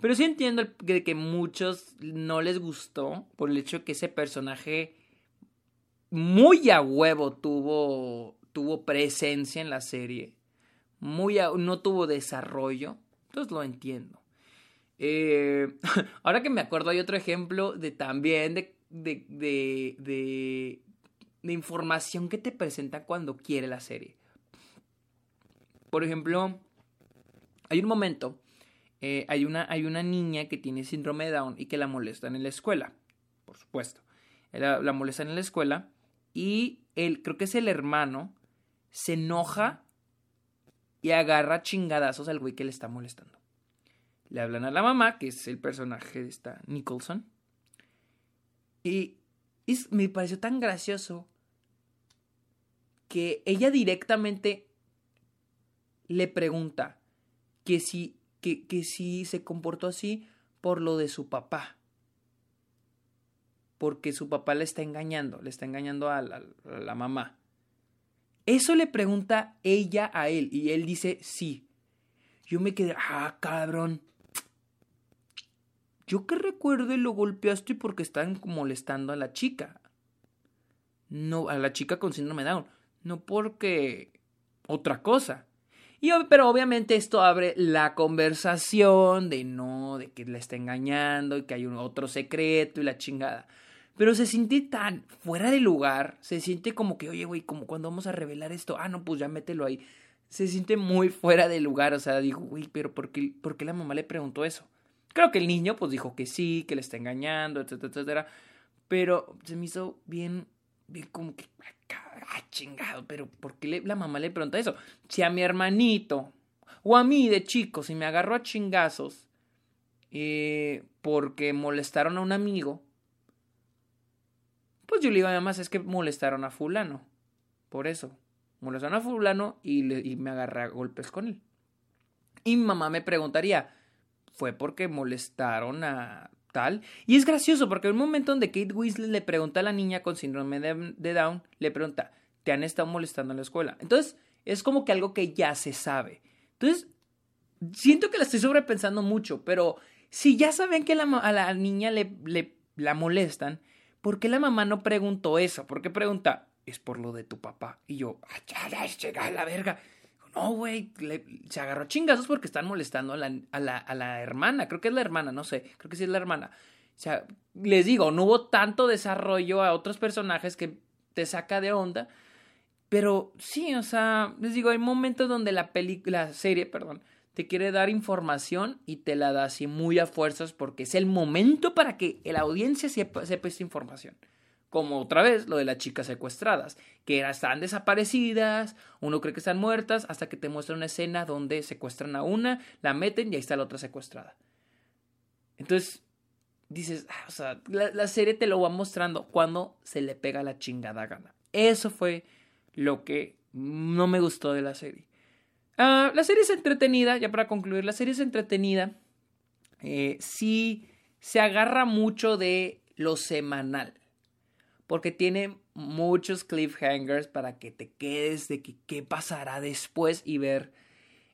Pero 0.00 0.14
sí 0.14 0.22
entiendo 0.22 0.76
que, 0.86 1.02
que 1.02 1.16
muchos 1.16 1.96
no 1.98 2.42
les 2.42 2.60
gustó 2.60 3.26
por 3.34 3.50
el 3.50 3.58
hecho 3.58 3.80
de 3.80 3.84
que 3.84 3.92
ese 3.92 4.08
personaje 4.08 4.94
muy 6.10 6.70
a 6.70 6.80
huevo 6.80 7.32
tuvo, 7.32 8.36
tuvo 8.52 8.84
presencia 8.84 9.60
en 9.60 9.68
la 9.68 9.80
serie. 9.80 10.32
Muy 11.00 11.38
no 11.56 11.80
tuvo 11.80 12.06
desarrollo. 12.06 12.98
Entonces 13.30 13.50
lo 13.50 13.64
entiendo. 13.64 14.22
Eh, 15.00 15.74
ahora 16.22 16.40
que 16.44 16.50
me 16.50 16.60
acuerdo 16.60 16.90
hay 16.90 17.00
otro 17.00 17.16
ejemplo 17.16 17.72
de 17.72 17.90
también 17.90 18.54
de, 18.54 18.76
de, 18.90 19.26
de, 19.28 19.96
de, 19.98 20.82
de 21.42 21.52
información 21.52 22.28
que 22.28 22.38
te 22.38 22.52
presenta 22.52 23.04
cuando 23.04 23.36
quiere 23.36 23.66
la 23.66 23.80
serie. 23.80 24.16
Por 25.90 26.04
ejemplo, 26.04 26.58
hay 27.68 27.80
un 27.80 27.86
momento, 27.86 28.38
eh, 29.00 29.26
hay, 29.28 29.44
una, 29.44 29.66
hay 29.68 29.84
una 29.84 30.02
niña 30.02 30.46
que 30.46 30.56
tiene 30.56 30.84
síndrome 30.84 31.26
de 31.26 31.32
Down 31.32 31.54
y 31.58 31.66
que 31.66 31.76
la 31.76 31.86
molestan 31.86 32.36
en 32.36 32.42
la 32.42 32.48
escuela, 32.48 32.92
por 33.44 33.56
supuesto. 33.56 34.00
La, 34.52 34.80
la 34.80 34.92
molestan 34.92 35.28
en 35.28 35.34
la 35.34 35.40
escuela 35.40 35.88
y 36.34 36.80
él, 36.96 37.22
creo 37.22 37.36
que 37.36 37.44
es 37.44 37.54
el 37.54 37.68
hermano, 37.68 38.34
se 38.90 39.14
enoja 39.14 39.82
y 41.00 41.10
agarra 41.10 41.62
chingadazos 41.62 42.28
al 42.28 42.38
güey 42.38 42.54
que 42.54 42.64
le 42.64 42.70
está 42.70 42.88
molestando. 42.88 43.38
Le 44.28 44.40
hablan 44.40 44.64
a 44.64 44.70
la 44.70 44.82
mamá, 44.82 45.18
que 45.18 45.28
es 45.28 45.46
el 45.48 45.58
personaje 45.58 46.22
de 46.22 46.28
esta 46.28 46.60
Nicholson. 46.66 47.26
Y, 48.82 49.18
y 49.66 49.78
me 49.90 50.08
pareció 50.08 50.38
tan 50.38 50.60
gracioso 50.60 51.28
que 53.12 53.42
ella 53.44 53.70
directamente 53.70 54.66
le 56.08 56.28
pregunta, 56.28 56.98
que 57.62 57.78
sí, 57.78 58.16
que, 58.40 58.66
que 58.66 58.82
se 58.84 59.44
comportó 59.44 59.88
así 59.88 60.26
por 60.62 60.80
lo 60.80 60.96
de 60.96 61.08
su 61.08 61.28
papá. 61.28 61.76
Porque 63.76 64.14
su 64.14 64.30
papá 64.30 64.54
le 64.54 64.64
está 64.64 64.80
engañando, 64.80 65.42
le 65.42 65.50
está 65.50 65.66
engañando 65.66 66.08
a 66.08 66.22
la, 66.22 66.94
mamá. 66.94 67.36
Eso 68.46 68.74
le 68.74 68.86
pregunta 68.86 69.58
ella 69.62 70.10
a 70.14 70.30
él 70.30 70.48
y 70.50 70.70
él 70.70 70.86
dice 70.86 71.18
sí. 71.20 71.68
Yo 72.46 72.60
me 72.60 72.72
quedé, 72.72 72.94
ah, 72.96 73.36
cabrón. 73.40 74.00
Yo 76.06 76.26
que 76.26 76.36
recuerde 76.36 76.96
lo 76.96 77.10
golpeaste 77.10 77.74
porque 77.74 78.02
están 78.02 78.40
molestando 78.42 79.12
a 79.12 79.16
la 79.16 79.34
chica. 79.34 79.82
No, 81.10 81.50
a 81.50 81.58
la 81.58 81.74
chica 81.74 81.98
con 81.98 82.14
síndrome 82.14 82.44
Down. 82.44 82.64
No 83.04 83.20
porque 83.20 84.10
otra 84.66 85.02
cosa 85.02 85.46
pero 86.28 86.48
obviamente 86.48 86.96
esto 86.96 87.22
abre 87.22 87.54
la 87.56 87.94
conversación 87.94 89.30
de 89.30 89.44
no, 89.44 89.98
de 89.98 90.10
que 90.10 90.24
le 90.24 90.38
está 90.38 90.56
engañando 90.56 91.36
y 91.36 91.42
que 91.42 91.54
hay 91.54 91.66
un 91.66 91.76
otro 91.76 92.08
secreto 92.08 92.80
y 92.80 92.84
la 92.84 92.98
chingada. 92.98 93.46
Pero 93.96 94.14
se 94.14 94.26
siente 94.26 94.60
tan 94.62 95.04
fuera 95.20 95.50
de 95.50 95.60
lugar, 95.60 96.16
se 96.20 96.40
siente 96.40 96.74
como 96.74 96.98
que, 96.98 97.08
oye, 97.08 97.24
güey, 97.24 97.42
como 97.42 97.66
cuando 97.66 97.88
vamos 97.88 98.06
a 98.06 98.12
revelar 98.12 98.50
esto, 98.50 98.76
ah, 98.78 98.88
no, 98.88 99.04
pues 99.04 99.20
ya 99.20 99.28
mételo 99.28 99.64
ahí. 99.64 99.86
Se 100.28 100.48
siente 100.48 100.76
muy 100.76 101.08
fuera 101.10 101.46
de 101.46 101.60
lugar, 101.60 101.94
o 101.94 102.00
sea, 102.00 102.18
dijo, 102.20 102.40
güey, 102.40 102.68
pero 102.72 102.92
¿por 102.92 103.10
qué, 103.10 103.32
¿por 103.40 103.56
qué 103.56 103.64
la 103.64 103.74
mamá 103.74 103.94
le 103.94 104.02
preguntó 104.02 104.44
eso? 104.44 104.64
Creo 105.12 105.30
que 105.30 105.38
el 105.38 105.46
niño, 105.46 105.76
pues 105.76 105.92
dijo 105.92 106.16
que 106.16 106.26
sí, 106.26 106.64
que 106.66 106.74
le 106.74 106.80
está 106.80 106.96
engañando, 106.96 107.60
etcétera, 107.60 107.88
etcétera. 107.90 108.26
Pero 108.88 109.36
se 109.44 109.56
me 109.56 109.66
hizo 109.66 109.98
bien 110.06 110.46
como 111.10 111.34
que, 111.34 111.46
ah, 111.94 112.42
chingado, 112.50 113.06
pero 113.06 113.26
¿por 113.26 113.54
qué 113.54 113.80
la 113.84 113.96
mamá 113.96 114.18
le 114.18 114.30
pregunta 114.30 114.58
eso? 114.58 114.76
Si 115.08 115.22
a 115.22 115.30
mi 115.30 115.42
hermanito 115.42 116.32
o 116.82 116.96
a 116.96 117.04
mí 117.04 117.28
de 117.28 117.44
chico, 117.44 117.82
si 117.82 117.94
me 117.94 118.06
agarró 118.06 118.34
a 118.34 118.42
chingazos 118.42 119.28
eh, 120.10 120.84
porque 121.00 121.52
molestaron 121.52 122.18
a 122.18 122.20
un 122.20 122.32
amigo, 122.32 122.82
pues 124.86 125.00
yo 125.00 125.10
le 125.10 125.16
digo 125.16 125.28
a 125.28 125.30
mi 125.30 125.36
mamá, 125.36 125.52
es 125.52 125.70
que 125.70 125.78
molestaron 125.78 126.44
a 126.44 126.50
fulano. 126.50 127.00
Por 127.70 127.86
eso, 127.86 128.14
molestaron 128.60 128.98
a 128.98 129.00
fulano 129.00 129.58
y, 129.62 129.82
le, 129.84 130.00
y 130.00 130.16
me 130.16 130.30
agarré 130.30 130.62
a 130.62 130.68
golpes 130.68 131.10
con 131.10 131.28
él. 131.28 131.40
Y 132.44 132.56
mi 132.56 132.64
mamá 132.64 132.90
me 132.90 133.00
preguntaría, 133.00 133.74
¿fue 134.32 134.52
porque 134.52 134.88
molestaron 134.88 135.84
a 135.84 136.30
Y 137.06 137.16
es 137.16 137.24
gracioso 137.24 137.68
porque 137.68 137.88
en 137.88 137.94
un 137.94 138.00
momento 138.00 138.32
donde 138.32 138.48
Kate 138.48 138.72
Weasley 138.72 139.10
le 139.10 139.20
pregunta 139.20 139.60
a 139.60 139.62
la 139.62 139.72
niña 139.72 140.02
con 140.02 140.16
síndrome 140.16 140.60
de, 140.60 141.14
Down, 141.14 141.42
le 141.58 141.70
pregunta, 141.70 142.12
¿te 142.42 142.52
han 142.52 142.62
estado 142.62 142.86
molestando 142.86 143.32
en 143.32 143.36
la 143.36 143.42
escuela? 143.42 143.76
Entonces, 143.80 144.16
es 144.44 144.62
como 144.62 144.84
que 144.84 144.92
algo 144.92 145.14
que 145.14 145.32
ya 145.32 145.54
se 145.54 145.72
sabe. 145.72 146.22
Entonces, 146.54 146.88
siento 147.74 148.10
que 148.10 148.18
la 148.18 148.24
estoy 148.24 148.40
sobrepensando 148.40 149.02
mucho, 149.02 149.44
pero 149.44 149.76
si 150.10 150.36
ya 150.36 150.52
saben 150.52 150.84
que 150.84 150.92
a 150.92 151.32
la 151.32 151.54
niña 151.54 151.90
le, 151.90 152.54
la 152.76 152.94
molestan, 152.94 153.60
¿por 154.00 154.18
qué 154.18 154.28
la 154.28 154.38
mamá 154.38 154.64
no 154.64 154.82
preguntó 154.82 155.38
eso? 155.38 155.66
¿Por 155.66 155.80
qué 155.82 155.90
pregunta? 155.90 156.48
Es 156.66 156.78
por 156.78 156.98
lo 156.98 157.12
de 157.12 157.24
tu 157.24 157.40
papá. 157.40 157.80
Y 157.86 157.96
yo, 157.96 158.20
ah, 158.22 158.68
ya, 158.68 158.86
llega 158.86 159.24
a 159.24 159.30
la 159.30 159.44
verga. 159.44 159.80
No, 160.34 160.52
güey, 160.52 160.92
se 161.50 161.60
agarró 161.60 161.84
chingazos 161.84 162.26
porque 162.26 162.46
están 162.46 162.66
molestando 162.66 163.12
a 163.12 163.16
la, 163.16 163.32
a, 163.50 163.60
la, 163.60 163.76
a 163.76 163.94
la 163.94 164.22
hermana. 164.22 164.68
Creo 164.68 164.80
que 164.80 164.88
es 164.88 164.94
la 164.94 165.02
hermana, 165.02 165.30
no 165.32 165.44
sé, 165.44 165.72
creo 165.76 165.90
que 165.90 165.96
sí 165.96 166.04
es 166.04 166.08
la 166.08 166.18
hermana. 166.18 166.50
O 166.96 167.00
sea, 167.02 167.26
les 167.54 167.84
digo, 167.84 168.10
no 168.10 168.24
hubo 168.24 168.46
tanto 168.46 168.86
desarrollo 168.86 169.62
a 169.62 169.72
otros 169.72 169.98
personajes 169.98 170.56
que 170.56 170.78
te 171.14 171.26
saca 171.26 171.60
de 171.60 171.72
onda. 171.72 172.08
Pero 172.88 173.32
sí, 173.38 173.74
o 173.74 173.82
sea, 173.82 174.34
les 174.40 174.54
digo, 174.54 174.70
hay 174.70 174.78
momentos 174.78 175.28
donde 175.28 175.52
la 175.52 175.72
película, 175.72 176.26
la 176.26 176.32
serie, 176.32 176.66
perdón, 176.66 177.02
te 177.34 177.46
quiere 177.46 177.72
dar 177.72 177.88
información 177.88 178.80
y 178.84 178.96
te 178.96 179.16
la 179.16 179.32
da 179.32 179.44
así 179.44 179.66
muy 179.66 179.98
a 179.98 180.06
fuerzas 180.06 180.52
porque 180.52 180.82
es 180.82 180.94
el 180.94 181.06
momento 181.06 181.74
para 181.74 181.96
que 181.96 182.20
la 182.24 182.40
audiencia 182.40 182.88
sepa, 182.88 183.22
esta 183.22 183.62
información. 183.62 184.14
Como 184.72 185.02
otra 185.02 185.20
vez 185.20 185.48
lo 185.48 185.58
de 185.58 185.66
las 185.66 185.76
chicas 185.76 186.06
secuestradas, 186.06 186.78
que 187.04 187.20
están 187.28 187.60
desaparecidas, 187.60 188.74
uno 189.00 189.20
cree 189.20 189.34
que 189.34 189.40
están 189.40 189.58
muertas, 189.58 190.06
hasta 190.08 190.30
que 190.30 190.38
te 190.38 190.48
muestra 190.48 190.74
una 190.74 190.86
escena 190.86 191.26
donde 191.26 191.62
secuestran 191.62 192.16
a 192.16 192.22
una, 192.22 192.58
la 192.80 192.94
meten 192.94 193.30
y 193.30 193.36
ahí 193.36 193.40
está 193.40 193.54
la 193.54 193.64
otra 193.64 193.76
secuestrada. 193.76 194.34
Entonces, 195.58 196.02
dices, 196.70 197.06
ah, 197.10 197.24
o 197.28 197.30
sea, 197.30 197.60
la, 197.68 197.90
la, 197.90 198.06
serie 198.06 198.32
te 198.32 198.46
lo 198.46 198.62
va 198.62 198.70
mostrando 198.70 199.24
cuando 199.26 199.76
se 199.82 200.00
le 200.00 200.14
pega 200.14 200.42
la 200.42 200.58
chingada 200.58 201.06
gana. 201.06 201.34
Eso 201.52 201.90
fue 201.90 202.24
lo 202.72 203.04
que 203.04 203.36
no 203.52 204.06
me 204.06 204.20
gustó 204.20 204.54
de 204.54 204.62
la 204.62 204.74
serie. 204.74 205.06
Ah, 205.76 206.12
la 206.14 206.24
serie 206.24 206.44
es 206.44 206.50
entretenida, 206.50 207.18
ya 207.18 207.30
para 207.30 207.46
concluir, 207.46 207.84
la 207.84 207.92
serie 207.92 208.12
es 208.12 208.20
entretenida. 208.20 208.92
Eh, 209.82 210.16
sí 210.18 210.88
se 211.20 211.40
agarra 211.40 211.84
mucho 211.84 212.38
de 212.38 212.80
lo 212.96 213.16
semanal, 213.16 213.94
porque 214.92 215.10
tiene 215.10 215.56
muchos 215.72 216.44
cliffhangers 216.44 217.26
para 217.26 217.58
que 217.58 217.70
te 217.70 217.94
quedes 217.94 218.48
de 218.48 218.60
qué 218.60 219.02
pasará 219.02 219.58
después 219.58 220.20
y 220.26 220.36
ver 220.36 220.70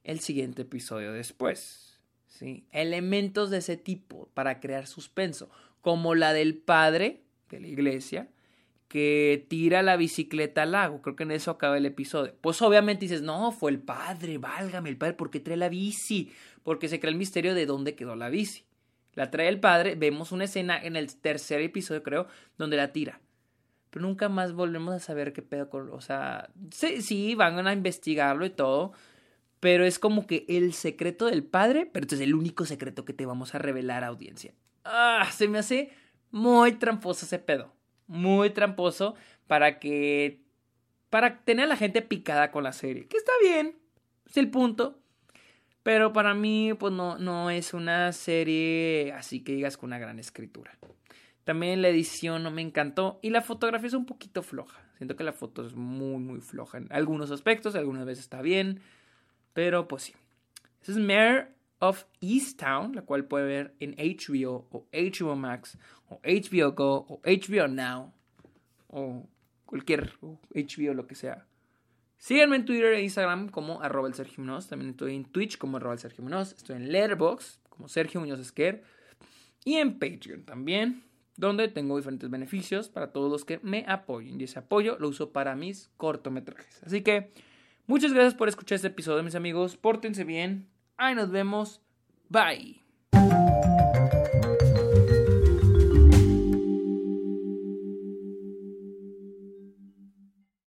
el 0.05 0.21
siguiente 0.21 0.63
episodio 0.63 1.13
después. 1.13 1.99
¿sí? 2.29 2.69
Elementos 2.71 3.51
de 3.51 3.59
ese 3.59 3.77
tipo 3.77 4.29
para 4.33 4.61
crear 4.61 4.87
suspenso, 4.87 5.51
como 5.81 6.15
la 6.15 6.33
del 6.33 6.57
padre 6.57 7.25
de 7.51 7.59
la 7.59 7.67
iglesia, 7.67 8.29
que 8.87 9.45
tira 9.49 9.83
la 9.83 9.97
bicicleta 9.97 10.63
al 10.63 10.71
lago. 10.71 11.03
Creo 11.03 11.17
que 11.17 11.25
en 11.25 11.33
eso 11.33 11.51
acaba 11.51 11.77
el 11.79 11.87
episodio. 11.87 12.37
Pues 12.41 12.63
obviamente 12.63 13.07
dices, 13.07 13.23
no, 13.23 13.51
fue 13.51 13.73
el 13.73 13.81
padre, 13.81 14.39
válgame 14.39 14.89
el 14.89 14.99
padre, 14.99 15.15
¿por 15.15 15.33
qué 15.33 15.41
trae 15.41 15.57
la 15.57 15.69
bici? 15.69 16.31
Porque 16.63 16.87
se 16.87 17.01
crea 17.01 17.11
el 17.11 17.19
misterio 17.19 17.57
de 17.57 17.67
dónde 17.67 17.97
quedó 17.97 18.15
la 18.15 18.29
bici. 18.29 18.67
La 19.15 19.33
trae 19.33 19.49
el 19.49 19.59
padre, 19.59 19.97
vemos 19.97 20.31
una 20.31 20.45
escena 20.45 20.81
en 20.81 20.95
el 20.95 21.13
tercer 21.17 21.61
episodio, 21.61 22.05
creo, 22.05 22.29
donde 22.57 22.77
la 22.77 22.93
tira. 22.93 23.21
Pero 23.91 24.07
nunca 24.07 24.29
más 24.29 24.53
volvemos 24.53 24.95
a 24.95 25.01
saber 25.01 25.33
qué 25.33 25.43
pedo 25.43 25.71
con. 25.71 25.91
O 25.91 26.01
sea, 26.01 26.51
sí, 26.71 27.35
van 27.35 27.67
a 27.67 27.73
investigarlo 27.73 28.47
y 28.47 28.51
todo. 28.51 28.93
Pero 29.61 29.85
es 29.85 29.99
como 29.99 30.27
que 30.27 30.45
el 30.49 30.73
secreto 30.73 31.27
del 31.27 31.43
padre, 31.43 31.87
pero 31.93 32.05
este 32.05 32.15
es 32.15 32.21
el 32.21 32.35
único 32.35 32.65
secreto 32.65 33.05
que 33.05 33.13
te 33.13 33.27
vamos 33.27 33.55
a 33.55 33.59
revelar, 33.59 34.05
audiencia. 34.05 34.55
Ah, 34.85 35.29
se 35.33 35.49
me 35.49 35.59
hace 35.59 35.91
muy 36.31 36.73
tramposo 36.73 37.27
ese 37.27 37.39
pedo 37.39 37.73
muy 38.09 38.51
tramposo 38.51 39.15
para 39.47 39.79
que 39.79 40.41
para 41.11 41.39
tener 41.45 41.67
a 41.67 41.69
la 41.69 41.77
gente 41.77 42.03
picada 42.03 42.51
con 42.51 42.65
la 42.65 42.73
serie, 42.73 43.07
que 43.07 43.17
está 43.17 43.33
bien, 43.41 43.79
es 44.27 44.37
el 44.37 44.51
punto. 44.51 44.99
Pero 45.83 46.13
para 46.13 46.35
mí, 46.35 46.75
pues 46.79 46.93
no, 46.93 47.17
no 47.17 47.49
es 47.51 47.73
una 47.73 48.13
serie 48.13 49.15
así 49.17 49.41
que 49.41 49.53
digas 49.53 49.79
con 49.79 49.89
una 49.89 49.99
gran 49.99 50.19
escritura. 50.19 50.77
También 51.49 51.81
la 51.81 51.89
edición 51.89 52.43
no 52.43 52.51
me 52.51 52.61
encantó 52.61 53.21
y 53.23 53.31
la 53.31 53.41
fotografía 53.41 53.87
es 53.87 53.95
un 53.95 54.05
poquito 54.05 54.43
floja. 54.43 54.83
Siento 54.99 55.17
que 55.17 55.25
la 55.25 55.33
foto 55.33 55.67
es 55.67 55.75
muy, 55.75 56.19
muy 56.19 56.43
floja 56.43 56.77
en 56.77 56.89
algunos 56.91 57.31
aspectos, 57.31 57.75
algunas 57.75 58.05
veces 58.05 58.25
está 58.25 58.43
bien, 58.43 58.83
pero 59.55 59.89
pues 59.89 60.03
sí. 60.03 60.13
Es 60.87 60.99
Mayor 60.99 61.49
of 61.79 62.05
Easttown, 62.21 62.95
la 62.95 63.01
cual 63.01 63.25
puede 63.25 63.47
ver 63.47 63.75
en 63.81 63.93
HBO 63.93 64.69
o 64.71 64.87
HBO 64.93 65.37
Max 65.37 65.79
o 66.11 66.21
HBO 66.23 66.73
Go 66.73 67.07
o 67.09 67.23
HBO 67.25 67.67
Now 67.67 68.13
o 68.89 69.27
cualquier 69.65 70.19
HBO 70.21 70.93
lo 70.93 71.07
que 71.07 71.15
sea. 71.15 71.47
Síganme 72.19 72.57
en 72.57 72.67
Twitter 72.67 72.93
e 72.93 73.03
Instagram 73.05 73.49
como 73.49 73.81
arroba 73.81 74.07
el 74.07 74.13
Sergio 74.13 74.45
También 74.69 74.91
estoy 74.91 75.17
en 75.17 75.25
Twitch 75.25 75.57
como 75.57 75.79
arroba 75.79 75.95
el 75.95 75.99
Sergio 75.99 76.23
Estoy 76.43 76.77
en 76.77 76.93
Letterboxd 76.93 77.61
como 77.71 77.89
Sergio 77.89 78.21
Muñoz 78.21 78.39
Esquer. 78.39 78.85
Y 79.65 79.77
en 79.77 79.99
Patreon 79.99 80.45
también, 80.45 81.08
donde 81.39 81.69
tengo 81.69 81.97
diferentes 81.97 82.29
beneficios 82.29 82.89
para 82.89 83.13
todos 83.13 83.31
los 83.31 83.45
que 83.45 83.61
me 83.63 83.85
apoyen. 83.89 84.39
Y 84.41 84.45
ese 84.45 84.59
apoyo 84.59 84.99
lo 84.99 85.09
uso 85.09 85.31
para 85.33 85.55
mis 85.55 85.91
cortometrajes. 85.97 86.83
Así 86.83 87.03
que 87.03 87.33
muchas 87.87 88.13
gracias 88.13 88.35
por 88.35 88.49
escuchar 88.49 88.77
este 88.77 88.89
episodio, 88.89 89.23
mis 89.23 89.37
amigos. 89.37 89.77
Pórtense 89.77 90.25
bien. 90.25 90.69
Ahí 90.97 91.15
nos 91.15 91.31
vemos. 91.31 91.81
Bye. 92.29 92.83